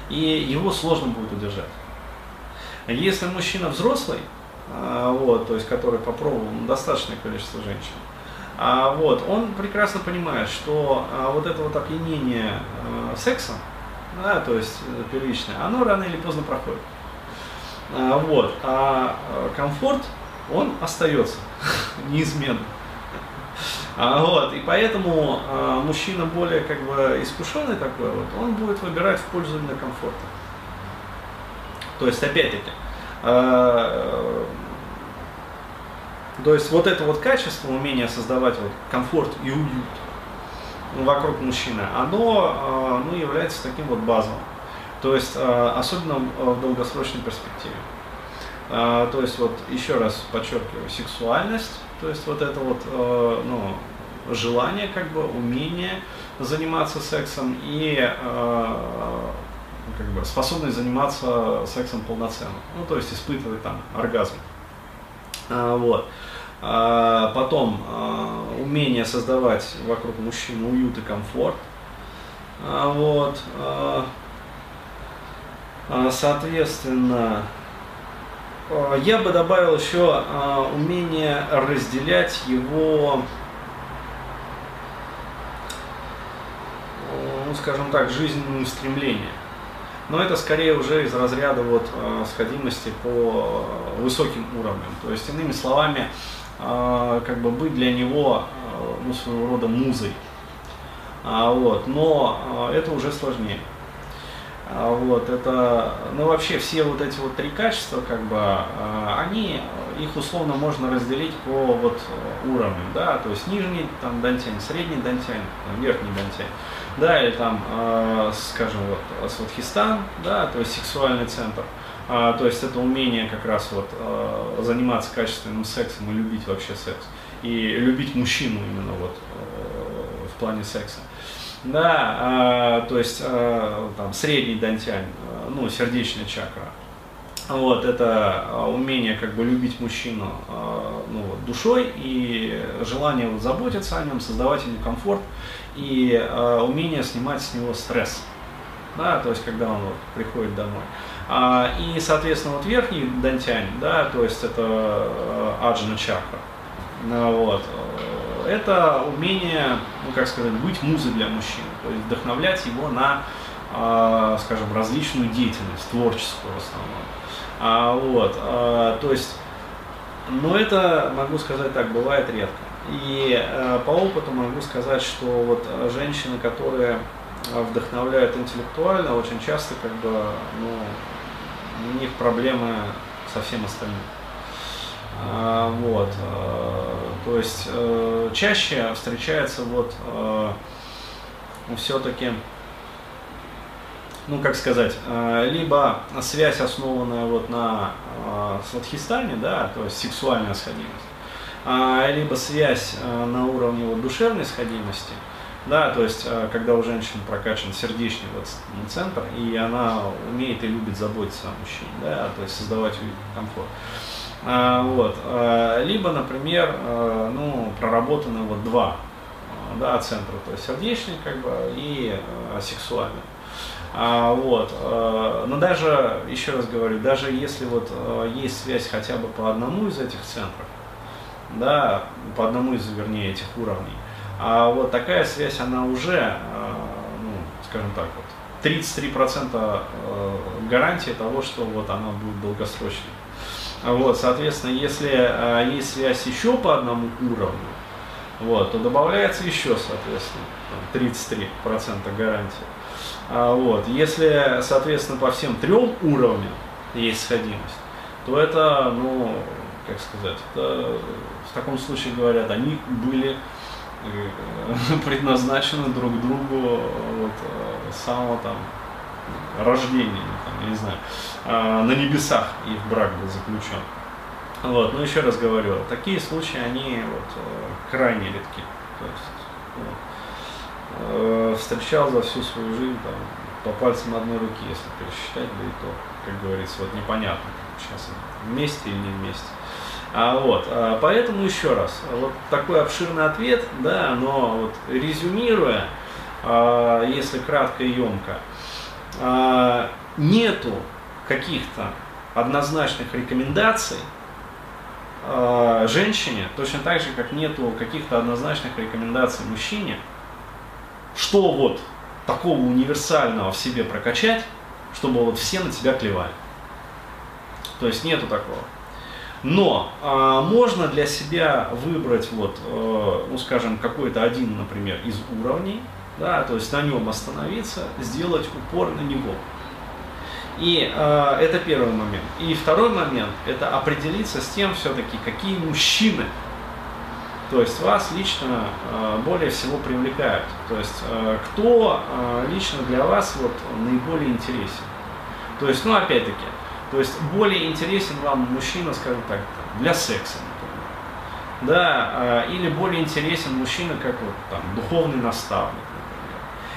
И 0.10 0.20
его 0.20 0.72
сложно 0.72 1.08
будет 1.08 1.32
удержать. 1.32 1.70
Если 2.88 3.28
мужчина 3.28 3.70
взрослый, 3.70 4.20
э, 4.74 5.18
вот, 5.20 5.48
то 5.48 5.56
есть 5.56 5.68
который 5.68 6.00
попробовал 6.00 6.48
достаточное 6.68 7.18
количество 7.24 7.62
женщин, 7.62 7.94
а, 8.62 8.92
вот, 8.92 9.24
он 9.26 9.54
прекрасно 9.54 10.02
понимает, 10.02 10.50
что 10.50 11.08
а, 11.14 11.32
вот 11.32 11.46
это 11.46 11.62
вот 11.62 11.74
опьянение 11.74 12.60
а, 12.84 13.16
сексом, 13.16 13.56
да, 14.22 14.42
то 14.42 14.54
есть 14.54 14.80
э, 14.86 15.04
первичное, 15.14 15.56
оно 15.64 15.86
рано 15.86 16.04
или 16.04 16.18
поздно 16.18 16.44
проходит. 16.44 16.82
А, 17.96 18.18
вот. 18.18 18.54
А 18.64 19.16
комфорт, 19.56 20.02
он 20.54 20.74
остается 20.82 21.38
неизменно. 22.10 22.60
А, 23.98 24.24
вот, 24.24 24.54
и 24.54 24.60
поэтому 24.60 25.42
а, 25.50 25.82
мужчина 25.82 26.26
более 26.26 26.62
как 26.62 26.82
бы 26.84 27.20
искушенный 27.22 27.76
такой, 27.76 28.10
вот, 28.10 28.28
он 28.40 28.54
будет 28.54 28.82
выбирать 28.82 29.20
в 29.20 29.26
пользу 29.26 29.58
именно 29.58 29.76
комфорта. 29.76 30.18
То 32.00 32.08
есть, 32.08 32.24
опять-таки, 32.24 32.72
а, 33.24 34.48
то 36.44 36.54
есть 36.54 36.72
вот 36.72 36.88
это 36.88 37.04
вот 37.04 37.20
качество, 37.20 37.70
умение 37.70 38.08
создавать 38.08 38.58
вот 38.60 38.72
комфорт 38.90 39.30
и 39.44 39.52
уют 39.52 39.68
вокруг 40.96 41.42
мужчины, 41.42 41.82
оно 41.98 42.56
а, 42.56 43.04
ну, 43.06 43.18
является 43.18 43.64
таким 43.64 43.86
вот 43.88 44.00
базовым. 44.00 44.40
То 45.02 45.16
есть, 45.16 45.34
а, 45.36 45.76
особенно 45.78 46.16
в 46.16 46.62
долгосрочной 46.62 47.22
перспективе. 47.22 47.76
А, 48.70 49.08
то 49.12 49.22
есть, 49.22 49.40
вот 49.40 49.52
еще 49.70 49.98
раз 49.98 50.26
подчеркиваю, 50.32 50.90
сексуальность, 50.90 51.80
то 52.02 52.10
есть 52.10 52.26
вот 52.28 52.42
это 52.42 52.60
вот 52.60 52.82
ну, 53.46 53.76
желание, 54.32 54.88
как 54.88 55.10
бы, 55.12 55.26
умение 55.26 56.02
заниматься 56.40 57.00
сексом 57.00 57.58
и 57.64 58.10
как 59.98 60.08
бы, 60.08 60.24
способность 60.24 60.76
заниматься 60.78 61.66
сексом 61.66 62.02
полноценно. 62.02 62.54
Ну, 62.78 62.86
то 62.86 62.96
есть 62.96 63.12
испытывать 63.14 63.62
там 63.64 63.82
оргазм. 63.96 64.36
Вот. 65.50 66.06
Потом 66.62 67.82
умение 68.62 69.04
создавать 69.04 69.76
вокруг 69.88 70.18
мужчины 70.20 70.68
уют 70.70 70.98
и 70.98 71.02
комфорт. 71.02 71.56
Вот. 72.62 73.42
А, 75.92 76.12
соответственно, 76.12 77.42
а, 78.70 78.96
я 78.98 79.18
бы 79.18 79.32
добавил 79.32 79.76
еще 79.76 80.08
а, 80.12 80.70
умение 80.76 81.44
разделять 81.52 82.44
его, 82.46 83.24
ну, 87.48 87.56
скажем 87.56 87.90
так, 87.90 88.12
жизненные 88.12 88.68
стремления. 88.68 89.32
Но 90.10 90.22
это 90.22 90.36
скорее 90.36 90.76
уже 90.76 91.06
из 91.06 91.14
разряда 91.14 91.64
вот 91.64 91.88
сходимости 92.34 92.92
по 93.04 93.66
высоким 94.00 94.46
уровням. 94.60 94.92
То 95.04 95.12
есть, 95.12 95.30
иными 95.30 95.52
словами, 95.52 96.08
как 96.58 97.38
бы 97.42 97.52
быть 97.52 97.76
для 97.76 97.94
него 97.94 98.46
ну, 99.06 99.14
своего 99.14 99.50
рода 99.50 99.68
музой. 99.68 100.12
Вот. 101.24 101.86
Но 101.86 102.72
это 102.74 102.92
уже 102.92 103.12
сложнее. 103.12 103.60
А, 104.72 104.92
вот, 104.92 105.30
это, 105.30 105.96
ну 106.16 106.26
вообще 106.26 106.60
все 106.60 106.84
вот 106.84 107.02
эти 107.02 107.20
вот 107.20 107.36
три 107.36 107.50
качества, 107.50 108.02
как 108.08 108.22
бы, 108.22 108.38
а, 108.38 109.26
они, 109.28 109.62
их 110.00 110.16
условно 110.16 110.54
можно 110.54 110.92
разделить 110.92 111.34
по 111.38 111.52
вот 111.52 112.00
уровню, 112.46 112.84
да, 112.94 113.18
то 113.18 113.30
есть 113.32 113.48
нижний 113.48 113.88
там 114.00 114.22
дантянь, 114.22 114.60
средний 114.60 114.98
дантянь, 114.98 115.42
верхний 115.80 116.10
дантянь, 116.10 116.52
да, 116.98 117.24
или 117.24 117.32
там, 117.32 117.64
а, 117.72 118.32
скажем, 118.32 118.80
вот 118.90 119.32
сватхистан, 119.32 120.02
да, 120.24 120.46
то 120.46 120.60
есть 120.60 120.74
сексуальный 120.74 121.26
центр, 121.26 121.64
то 122.08 122.46
есть 122.46 122.64
это 122.64 122.80
умение 122.80 123.28
как 123.28 123.46
раз 123.46 123.70
вот 123.72 123.88
заниматься 124.66 125.14
качественным 125.14 125.64
сексом 125.64 126.10
и 126.12 126.14
любить 126.14 126.48
вообще 126.48 126.74
секс, 126.76 127.06
и 127.44 127.76
любить 127.76 128.16
мужчину 128.16 128.60
именно 128.60 128.94
вот 128.94 129.16
в 130.28 130.40
плане 130.40 130.64
секса 130.64 131.00
да, 131.64 132.18
а, 132.20 132.82
то 132.88 132.98
есть 132.98 133.22
а, 133.26 133.92
там 133.98 134.14
средний 134.14 134.56
дантянь, 134.56 135.06
а, 135.28 135.52
ну, 135.54 135.70
сердечная 135.70 136.26
чакра. 136.26 136.64
Вот, 137.50 137.84
это 137.84 138.46
умение 138.68 139.16
как 139.16 139.34
бы 139.34 139.44
любить 139.44 139.80
мужчину 139.80 140.32
а, 140.48 141.04
ну, 141.12 141.22
вот, 141.22 141.46
душой 141.46 141.92
и 141.96 142.64
желание 142.82 143.28
вот, 143.28 143.42
заботиться 143.42 143.98
о 143.98 144.06
нем, 144.06 144.20
создавать 144.20 144.64
ему 144.66 144.78
комфорт 144.84 145.22
и 145.76 146.16
а, 146.22 146.64
умение 146.64 147.04
снимать 147.04 147.42
с 147.42 147.54
него 147.54 147.74
стресс. 147.74 148.22
Да, 148.98 149.20
то 149.20 149.30
есть 149.30 149.44
когда 149.46 149.68
он 149.70 149.82
вот, 149.82 149.96
приходит 150.16 150.56
домой. 150.56 150.84
А, 151.28 151.72
и, 151.80 152.00
соответственно, 152.00 152.58
вот 152.58 152.66
верхний 152.66 153.10
дантянь, 153.22 153.68
да, 153.80 154.06
то 154.06 154.24
есть 154.24 154.44
это 154.44 154.64
э, 154.66 155.54
аджна 155.62 155.96
чакра, 155.96 156.40
ну, 157.06 157.46
вот, 157.46 157.62
э, 157.62 157.89
это 158.50 159.04
умение, 159.04 159.78
ну 160.06 160.12
как 160.14 160.28
сказать, 160.28 160.52
быть 160.54 160.82
музой 160.82 161.12
для 161.14 161.28
мужчины, 161.28 161.68
то 161.84 161.90
есть 161.90 162.06
вдохновлять 162.06 162.66
его 162.66 162.90
на, 162.90 163.24
а, 163.74 164.38
скажем, 164.38 164.74
различную 164.74 165.30
деятельность, 165.30 165.90
творческую 165.92 166.54
в 166.54 166.58
основном. 166.58 167.04
А, 167.60 167.94
вот, 167.94 168.36
а, 168.38 168.98
то 169.00 169.12
есть, 169.12 169.38
но 170.30 170.58
это, 170.58 171.14
могу 171.16 171.38
сказать 171.38 171.74
так, 171.74 171.92
бывает 171.92 172.30
редко. 172.30 172.56
И 172.92 173.38
э, 173.40 173.80
по 173.86 173.92
опыту 173.92 174.32
могу 174.32 174.62
сказать, 174.62 175.02
что 175.02 175.26
вот 175.26 175.68
женщины, 175.94 176.40
которые 176.40 176.98
вдохновляют 177.54 178.36
интеллектуально, 178.36 179.16
очень 179.16 179.40
часто 179.46 179.76
как 179.82 179.92
бы, 179.98 180.10
ну, 180.60 180.70
у 181.92 182.00
них 182.00 182.10
проблемы 182.14 182.74
со 183.32 183.42
всем 183.42 183.64
остальным. 183.66 184.00
А, 185.22 185.70
вот, 185.70 186.10
а, 186.22 187.14
то 187.26 187.38
есть 187.38 187.68
а, 187.72 188.32
чаще 188.34 188.94
встречается 188.94 189.64
вот 189.64 189.94
а, 190.08 190.54
все-таки, 191.78 192.32
ну 194.28 194.40
как 194.40 194.56
сказать, 194.56 194.96
либо 195.52 196.00
связь 196.22 196.60
основанная 196.60 197.26
вот 197.26 197.50
на 197.50 197.92
сватхистане, 198.70 199.36
да, 199.36 199.72
то 199.76 199.84
есть 199.84 199.98
сексуальная 199.98 200.56
сходимость, 200.56 202.16
либо 202.16 202.34
связь 202.34 202.96
а, 203.04 203.26
на 203.28 203.46
уровне 203.46 203.86
вот, 203.86 204.02
душевной 204.02 204.46
сходимости, 204.46 205.14
да, 205.68 205.92
то 205.92 206.04
есть, 206.04 206.24
э, 206.26 206.50
когда 206.52 206.74
у 206.74 206.84
женщины 206.84 207.22
прокачан 207.28 207.74
сердечный 207.74 208.28
вот 208.36 208.48
центр, 208.90 209.24
и 209.38 209.56
она 209.56 210.02
умеет 210.32 210.64
и 210.64 210.68
любит 210.68 210.98
заботиться 210.98 211.48
о 211.48 211.60
мужчине, 211.60 211.92
да, 212.02 212.30
то 212.36 212.42
есть 212.42 212.56
создавать 212.56 212.96
комфорт. 213.36 213.68
А, 214.46 214.82
вот. 214.84 215.16
А, 215.26 215.84
либо, 215.84 216.12
например, 216.12 216.76
а, 216.78 217.32
ну, 217.34 217.74
проработаны 217.80 218.44
вот 218.44 218.64
два 218.64 218.98
да, 219.80 219.98
центра, 220.00 220.36
то 220.46 220.52
есть 220.52 220.66
сердечный 220.66 221.16
как 221.24 221.38
бы 221.38 221.52
и 221.76 222.20
сексуальный. 222.60 223.22
А, 223.94 224.34
вот. 224.34 224.72
Но 225.48 225.58
даже, 225.58 226.22
еще 226.30 226.52
раз 226.52 226.68
говорю, 226.68 227.00
даже 227.00 227.32
если 227.32 227.66
вот 227.66 227.92
есть 228.36 228.64
связь 228.64 228.88
хотя 228.88 229.18
бы 229.18 229.28
по 229.28 229.50
одному 229.50 229.88
из 229.88 230.00
этих 230.00 230.22
центров, 230.22 230.66
да, 231.56 232.04
по 232.36 232.48
одному 232.48 232.74
из, 232.74 232.88
вернее, 232.92 233.32
этих 233.32 233.46
уровней, 233.58 233.96
а 234.40 234.70
вот 234.70 234.92
такая 234.92 235.26
связь, 235.26 235.60
она 235.60 235.86
уже, 235.86 236.38
ну, 237.22 237.32
скажем 237.68 237.92
так, 237.96 238.06
вот, 238.16 238.26
33% 238.64 239.50
э, 239.54 240.36
гарантии 240.70 241.12
того, 241.12 241.42
что 241.42 241.64
вот 241.64 241.90
она 241.90 242.10
будет 242.12 242.42
долгосрочной. 242.42 243.12
Вот, 243.84 244.18
соответственно, 244.18 244.72
если 244.72 245.10
э, 245.12 245.72
есть 245.74 245.94
связь 245.94 246.26
еще 246.26 246.58
по 246.58 246.78
одному 246.78 247.10
уровню, 247.22 247.70
вот, 248.42 248.72
то 248.72 248.80
добавляется 248.80 249.44
еще, 249.44 249.78
соответственно, 249.78 250.44
33% 250.94 252.18
гарантии. 252.18 252.56
А 253.30 253.54
вот, 253.54 253.88
если, 253.88 254.60
соответственно, 254.62 255.20
по 255.20 255.32
всем 255.32 255.56
трем 255.56 255.94
уровням 256.02 256.52
есть 256.94 257.24
сходимость, 257.24 257.78
то 258.26 258.38
это, 258.38 258.92
ну, 258.92 259.36
как 259.88 259.98
сказать, 260.00 260.38
это 260.54 260.98
в 261.50 261.54
таком 261.54 261.78
случае 261.78 262.14
говорят, 262.16 262.52
они 262.52 262.78
были 262.88 263.38
Э, 264.04 264.96
предназначены 265.06 265.90
друг 265.90 266.22
другу 266.22 266.80
вот, 267.20 267.32
э, 267.32 267.92
самого 267.92 268.38
там 268.38 268.56
рождения, 269.64 270.24
там, 270.46 270.64
я 270.64 270.70
не 270.70 270.76
знаю, 270.76 270.98
а, 271.46 271.84
на 271.84 271.92
небесах 271.92 272.48
их 272.68 272.82
брак 272.90 273.12
был 273.18 273.28
заключен. 273.28 273.82
Вот, 274.64 274.94
но 274.94 275.02
еще 275.02 275.22
раз 275.22 275.38
говорю, 275.38 275.76
такие 275.90 276.20
случаи, 276.20 276.58
они 276.58 277.02
вот, 277.14 277.24
э, 277.38 277.92
крайне 277.92 278.28
редки. 278.28 278.62
То 279.00 279.06
есть, 279.06 279.40
вот, 279.78 281.58
встречал 281.58 282.12
за 282.12 282.22
всю 282.22 282.44
свою 282.44 282.76
жизнь 282.76 282.98
там, 283.04 283.14
по 283.64 283.72
пальцам 283.80 284.16
одной 284.16 284.38
руки, 284.38 284.62
если 284.68 284.84
пересчитать, 285.00 285.50
да 285.58 285.66
и 285.66 285.72
то, 285.82 285.94
как 286.26 286.42
говорится, 286.42 286.82
вот 286.82 286.94
непонятно, 286.94 287.50
сейчас 287.78 288.10
вместе 288.46 288.90
или 288.90 288.98
не 288.98 289.12
вместе. 289.12 289.48
А, 290.14 290.40
вот, 290.40 290.66
а, 290.68 290.98
поэтому 291.02 291.44
еще 291.44 291.74
раз, 291.74 292.02
вот 292.12 292.32
такой 292.50 292.82
обширный 292.82 293.26
ответ, 293.26 293.64
да, 293.80 294.16
но 294.16 294.58
вот 294.58 294.74
резюмируя, 294.88 295.86
а, 296.44 297.04
если 297.04 297.40
кратко 297.40 297.84
и 297.84 297.92
емко, 297.92 298.40
нету 300.18 300.74
каких-то 301.28 301.92
однозначных 302.34 303.14
рекомендаций 303.14 303.98
а, 305.24 305.86
женщине, 305.88 306.48
точно 306.56 306.80
так 306.80 307.02
же, 307.02 307.08
как 307.16 307.32
нету 307.32 307.74
каких-то 307.78 308.20
однозначных 308.20 308.78
рекомендаций 308.78 309.46
мужчине, 309.46 309.98
что 311.16 311.52
вот 311.52 311.80
такого 312.26 312.58
универсального 312.58 313.52
в 313.52 313.58
себе 313.58 313.84
прокачать, 313.84 314.44
чтобы 314.96 315.24
вот 315.26 315.38
все 315.38 315.60
на 315.60 315.72
тебя 315.72 315.94
клевали. 315.94 316.32
То 317.80 317.88
есть 317.88 318.04
нету 318.04 318.28
такого. 318.28 318.64
Но 319.44 319.92
а, 320.02 320.42
можно 320.42 320.88
для 320.88 321.06
себя 321.06 321.70
выбрать, 321.72 322.30
вот, 322.32 322.58
э, 322.66 323.26
ну 323.30 323.38
скажем, 323.38 323.78
какой-то 323.78 324.22
один, 324.22 324.58
например, 324.58 325.00
из 325.06 325.16
уровней, 325.42 325.82
да, 326.20 326.44
то 326.44 326.56
есть 326.56 326.72
на 326.74 326.82
нем 326.82 327.08
остановиться, 327.08 327.88
сделать 328.00 328.48
упор 328.48 328.90
на 328.90 329.02
него. 329.02 329.34
И 330.60 330.92
э, 330.94 331.38
это 331.40 331.60
первый 331.60 331.92
момент. 331.92 332.24
И 332.40 332.54
второй 332.54 332.90
момент– 332.90 333.32
это 333.48 333.70
определиться 333.76 334.42
с 334.42 334.50
тем 334.50 334.76
все-таки, 334.76 335.18
какие 335.24 335.58
мужчины, 335.58 336.26
то 337.50 337.62
есть 337.62 337.80
вас 337.82 338.12
лично 338.16 338.66
э, 338.92 339.22
более 339.26 339.50
всего 339.50 339.78
привлекают. 339.78 340.44
То 340.68 340.78
есть 340.78 341.04
э, 341.10 341.38
кто 341.46 342.04
э, 342.08 342.48
лично 342.54 342.84
для 342.84 343.04
вас 343.04 343.36
вот, 343.42 343.54
наиболее 343.80 344.30
интересен. 344.30 344.84
То 345.60 345.68
есть, 345.68 345.84
ну 345.84 345.94
опять-таки, 345.96 346.46
то 346.92 347.00
есть 347.00 347.20
более 347.34 347.70
интересен 347.70 348.16
вам 348.24 348.40
мужчина, 348.54 348.94
скажем 348.94 349.22
так, 349.28 349.40
для 349.80 349.94
секса, 349.94 350.38
например. 350.38 351.76
Да, 351.76 352.10
а, 352.14 352.46
или 352.50 352.70
более 352.70 353.02
интересен 353.02 353.54
мужчина 353.56 353.96
как 354.02 354.16
вот 354.22 354.34
там 354.50 354.62
духовный 354.76 355.22
наставник. 355.22 355.84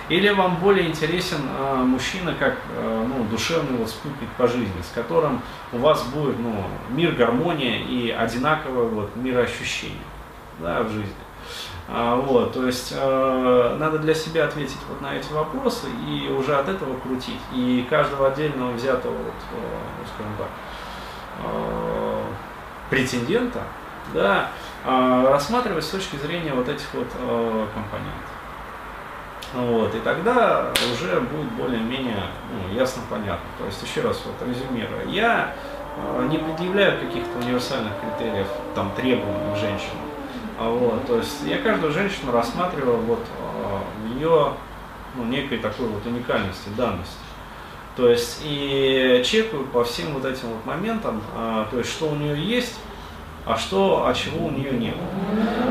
Или 0.09 0.29
вам 0.31 0.57
более 0.57 0.88
интересен 0.88 1.41
а, 1.59 1.83
мужчина 1.85 2.35
как 2.35 2.57
а, 2.77 3.07
ну, 3.07 3.25
душевный 3.25 3.79
вот 3.79 3.88
спутник 3.88 4.29
по 4.37 4.47
жизни, 4.49 4.83
с 4.83 4.95
которым 4.95 5.41
у 5.73 5.79
вас 5.79 6.03
будет 6.05 6.38
ну, 6.38 6.65
мир, 6.91 7.12
гармония 7.12 7.79
и 7.79 8.11
одинаковое 8.11 8.88
вот 8.88 9.17
мироощущение 9.17 9.99
да, 10.59 10.83
в 10.83 10.91
жизни. 10.91 11.15
А, 11.88 12.17
вот, 12.17 12.53
то 12.53 12.67
есть 12.67 12.93
э, 12.97 13.77
надо 13.79 13.99
для 13.99 14.15
себя 14.15 14.45
ответить 14.45 14.79
вот 14.88 15.01
на 15.01 15.15
эти 15.15 15.33
вопросы 15.33 15.87
и 16.09 16.29
уже 16.31 16.57
от 16.57 16.69
этого 16.69 16.99
крутить. 17.01 17.41
И 17.53 17.87
каждого 17.91 18.29
отдельного 18.29 18.73
взятого, 18.73 19.12
вот, 19.12 19.35
э, 19.53 19.57
ну, 19.99 20.07
скажем 20.15 20.33
так, 20.38 20.49
э, 21.45 22.23
претендента, 22.88 23.62
да, 24.15 24.51
э, 24.85 25.27
рассматривать 25.29 25.85
с 25.85 25.88
точки 25.88 26.17
зрения 26.17 26.55
вот 26.55 26.69
этих 26.69 26.87
вот 26.95 27.09
э, 27.19 27.67
компонентов. 27.75 28.31
Вот, 29.55 29.95
и 29.95 29.99
тогда 30.01 30.71
уже 30.93 31.21
будет 31.21 31.53
более-менее 31.53 32.25
ну, 32.51 32.75
ясно 32.75 33.03
понятно. 33.11 33.45
То 33.59 33.67
есть, 33.67 33.83
еще 33.83 34.01
раз 34.01 34.23
вот 34.25 34.49
резюмируя, 34.49 35.05
я 35.07 35.55
э, 35.97 36.27
не 36.31 36.38
предъявляю 36.38 36.99
каких-то 37.01 37.38
универсальных 37.38 37.93
критериев, 38.01 38.47
там, 38.75 38.91
требований 38.97 39.55
к 39.55 39.59
женщинам. 39.59 40.12
А 40.59 40.71
вот, 40.71 41.07
то 41.07 41.17
есть 41.17 41.43
я 41.45 41.59
каждую 41.59 41.93
женщину 41.93 42.31
рассматривал 42.31 42.97
вот 42.99 43.19
в 43.19 43.65
а, 43.65 43.81
ее 44.15 44.53
ну, 45.17 45.25
некой 45.25 45.59
такой 45.59 45.88
вот 45.88 46.07
уникальности, 46.07 46.69
данности. 46.77 47.17
То 47.97 48.09
есть 48.09 48.41
и 48.45 49.23
чекаю 49.25 49.65
по 49.65 49.85
всем 49.85 50.15
вот 50.15 50.25
этим 50.25 50.49
вот 50.49 50.65
моментам, 50.65 51.23
а, 51.35 51.67
то 51.71 51.79
есть 51.79 51.91
что 51.91 52.07
у 52.07 52.15
нее 52.15 52.41
есть, 52.41 52.79
а 53.45 53.57
что, 53.57 54.07
а 54.07 54.15
чего 54.15 54.47
у 54.47 54.51
нее 54.51 54.71
нет. 54.73 54.95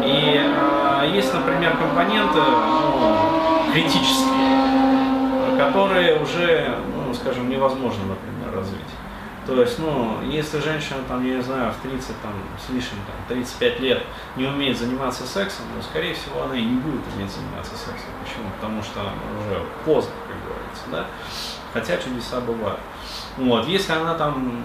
И 0.04 0.40
а, 0.40 1.06
есть, 1.06 1.34
например, 1.34 1.78
компоненты 1.78 2.40
ну, 2.40 3.41
критические, 3.72 5.58
которые 5.58 6.20
уже, 6.22 6.78
ну, 6.96 7.14
скажем, 7.14 7.50
невозможно, 7.50 8.04
например, 8.06 8.56
развить. 8.56 8.82
То 9.48 9.60
есть, 9.60 9.80
ну, 9.80 10.22
если 10.24 10.60
женщина, 10.60 11.00
там, 11.08 11.26
я 11.26 11.38
не 11.38 11.42
знаю, 11.42 11.74
в 11.74 11.78
30, 11.82 12.22
там, 12.22 12.34
с 12.64 12.70
лишним, 12.70 13.00
там, 13.08 13.16
35 13.28 13.80
лет 13.80 14.04
не 14.36 14.46
умеет 14.46 14.78
заниматься 14.78 15.26
сексом, 15.26 15.66
ну, 15.76 15.82
скорее 15.82 16.14
всего, 16.14 16.44
она 16.44 16.56
и 16.56 16.64
не 16.64 16.80
будет 16.80 17.02
уметь 17.16 17.32
заниматься 17.32 17.72
сексом. 17.72 18.12
Почему? 18.24 18.50
Потому 18.60 18.84
что 18.84 19.00
уже 19.40 19.62
поздно, 19.84 20.14
как 20.28 20.38
говорится, 20.46 20.84
да? 20.92 21.06
Хотя 21.74 21.98
чудеса 21.98 22.40
бывают. 22.42 22.80
Вот, 23.38 23.68
если 23.68 23.94
она 23.94 24.14
там 24.14 24.64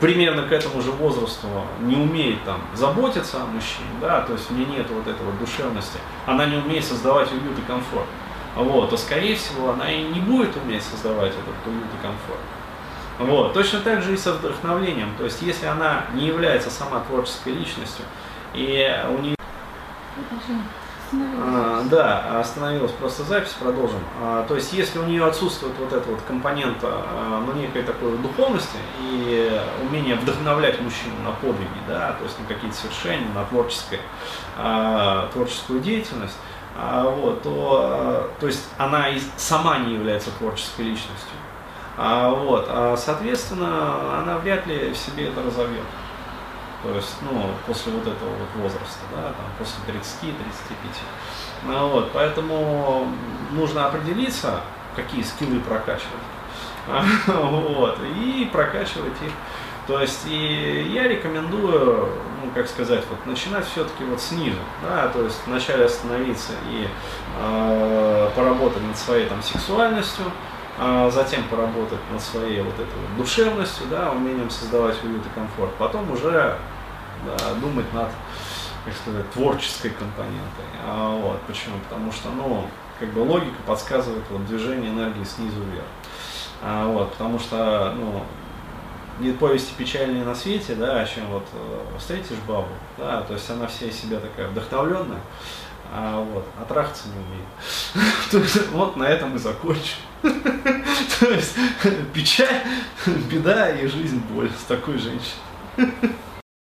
примерно 0.00 0.42
к 0.42 0.52
этому 0.52 0.80
же 0.80 0.90
возрасту 0.90 1.46
не 1.80 1.96
умеет 1.96 2.42
там 2.44 2.60
заботиться 2.74 3.42
о 3.42 3.46
мужчине, 3.46 3.90
да, 4.00 4.22
то 4.22 4.32
есть 4.32 4.50
у 4.50 4.54
нее 4.54 4.66
нет 4.66 4.86
вот 4.90 5.06
этой 5.06 5.24
вот 5.24 5.38
душевности, 5.38 5.98
она 6.26 6.46
не 6.46 6.56
умеет 6.56 6.84
создавать 6.84 7.30
уют 7.30 7.58
и 7.58 7.62
комфорт, 7.62 8.06
вот, 8.56 8.90
то 8.90 8.96
скорее 8.96 9.36
всего 9.36 9.70
она 9.70 9.92
и 9.92 10.02
не 10.02 10.20
будет 10.20 10.56
уметь 10.56 10.82
создавать 10.82 11.32
этот 11.32 11.66
уют 11.66 11.84
и 11.84 12.02
комфорт. 12.02 12.40
Вот. 13.20 13.52
Точно 13.52 13.80
так 13.80 14.02
же 14.02 14.14
и 14.14 14.16
со 14.16 14.32
вдохновлением. 14.32 15.10
То 15.18 15.24
есть, 15.24 15.42
если 15.42 15.66
она 15.66 16.06
не 16.14 16.26
является 16.26 16.70
сама 16.70 17.00
творческой 17.00 17.52
личностью, 17.52 18.04
и 18.54 18.90
у 19.10 19.20
нее... 19.20 19.36
А, 21.12 21.82
да, 21.90 22.40
остановилась 22.40 22.92
просто 22.92 23.24
запись, 23.24 23.56
продолжим. 23.58 23.98
А, 24.22 24.44
то 24.46 24.54
есть, 24.54 24.72
если 24.72 24.98
у 24.98 25.04
нее 25.04 25.24
отсутствует 25.24 25.74
вот 25.78 25.92
эта 25.92 26.08
вот 26.08 26.20
компонента, 26.22 26.86
а, 26.88 27.42
ну, 27.44 27.52
некой 27.52 27.82
такой 27.82 28.16
духовности 28.18 28.76
и 29.00 29.60
умение 29.82 30.14
вдохновлять 30.14 30.80
мужчину 30.80 31.14
на 31.24 31.32
подвиги, 31.32 31.68
да, 31.88 32.12
то 32.12 32.24
есть 32.24 32.38
на 32.38 32.46
какие-то 32.46 32.76
совершения, 32.76 33.28
на 33.34 33.44
творческое, 33.44 34.00
а, 34.56 35.28
творческую 35.32 35.80
деятельность, 35.80 36.36
вот, 36.76 37.42
то, 37.42 38.30
то 38.38 38.46
есть 38.46 38.66
она 38.78 39.08
и 39.08 39.20
сама 39.36 39.78
не 39.78 39.94
является 39.94 40.30
творческой 40.38 40.82
личностью. 40.82 41.34
Вот, 41.98 42.70
соответственно, 42.96 44.20
она 44.20 44.38
вряд 44.38 44.66
ли 44.66 44.90
в 44.90 44.96
себе 44.96 45.26
это 45.26 45.42
разовьет. 45.42 45.84
То 46.82 46.94
есть, 46.94 47.16
ну, 47.22 47.50
после 47.66 47.92
вот 47.92 48.06
этого 48.06 48.30
вот 48.30 48.62
возраста, 48.62 49.00
да, 49.14 49.22
там, 49.22 49.46
после 49.58 49.80
30-35. 49.92 50.34
Ну, 51.66 51.88
вот, 51.88 52.10
поэтому 52.12 53.06
нужно 53.52 53.86
определиться, 53.86 54.60
какие 54.96 55.22
скиллы 55.22 55.60
прокачивать. 55.60 56.06
Вот, 57.26 57.98
и 58.16 58.48
прокачивать 58.50 59.20
их. 59.22 59.32
То 59.86 60.00
есть 60.00 60.26
и 60.26 60.88
я 60.94 61.08
рекомендую, 61.08 62.08
ну, 62.42 62.50
как 62.54 62.68
сказать, 62.68 63.02
вот 63.10 63.26
начинать 63.26 63.66
все-таки 63.66 64.04
вот 64.04 64.20
снизу, 64.20 64.58
да, 64.82 65.08
то 65.08 65.24
есть 65.24 65.40
вначале 65.46 65.86
остановиться 65.86 66.52
и 66.70 66.86
э, 67.40 68.30
поработать 68.36 68.82
над 68.82 68.96
своей 68.96 69.26
там 69.26 69.42
сексуальностью, 69.42 70.26
а 70.78 71.10
затем 71.10 71.42
поработать 71.44 71.98
над 72.12 72.22
своей 72.22 72.62
вот 72.62 72.74
этой 72.74 72.84
вот 72.84 73.16
душевностью, 73.16 73.86
да, 73.90 74.12
умением 74.12 74.48
создавать 74.48 75.02
уют 75.02 75.26
и 75.26 75.28
комфорт, 75.34 75.74
потом 75.76 76.10
уже 76.12 76.56
думать 77.60 77.92
над, 77.92 78.08
как 78.84 78.94
сказать, 78.94 79.30
творческой 79.30 79.90
компонентой. 79.90 80.64
А, 80.84 81.14
вот, 81.16 81.40
почему? 81.42 81.76
Потому 81.88 82.12
что, 82.12 82.30
ну, 82.30 82.66
как 82.98 83.12
бы 83.12 83.20
логика 83.20 83.56
подсказывает 83.66 84.24
вот 84.30 84.46
движение 84.46 84.90
энергии 84.90 85.24
снизу 85.24 85.62
вверх. 85.62 85.86
А, 86.62 86.86
вот, 86.86 87.12
потому 87.12 87.38
что, 87.38 87.94
ну, 87.96 88.22
нет 89.20 89.38
повести 89.38 89.72
печальнее 89.76 90.24
на 90.24 90.34
свете, 90.34 90.74
да, 90.74 91.04
чем 91.04 91.26
вот 91.26 91.46
э, 91.52 91.98
встретишь 91.98 92.38
бабу, 92.46 92.68
да, 92.96 93.20
то 93.22 93.34
есть 93.34 93.48
она 93.50 93.66
вся 93.66 93.90
себя 93.90 94.18
такая 94.18 94.48
вдохновленная, 94.48 95.20
а 95.92 96.20
вот, 96.20 96.46
а 96.58 96.64
трахаться 96.64 97.08
не 97.08 97.18
умеет. 98.38 98.66
вот 98.72 98.96
на 98.96 99.04
этом 99.04 99.36
и 99.36 99.38
закончим. 99.38 99.96
То 100.22 101.30
есть 101.30 101.54
печаль, 102.14 102.62
беда 103.30 103.70
и 103.70 103.86
жизнь 103.86 104.22
боль 104.30 104.50
с 104.50 104.64
такой 104.64 104.98
женщиной. 104.98 106.14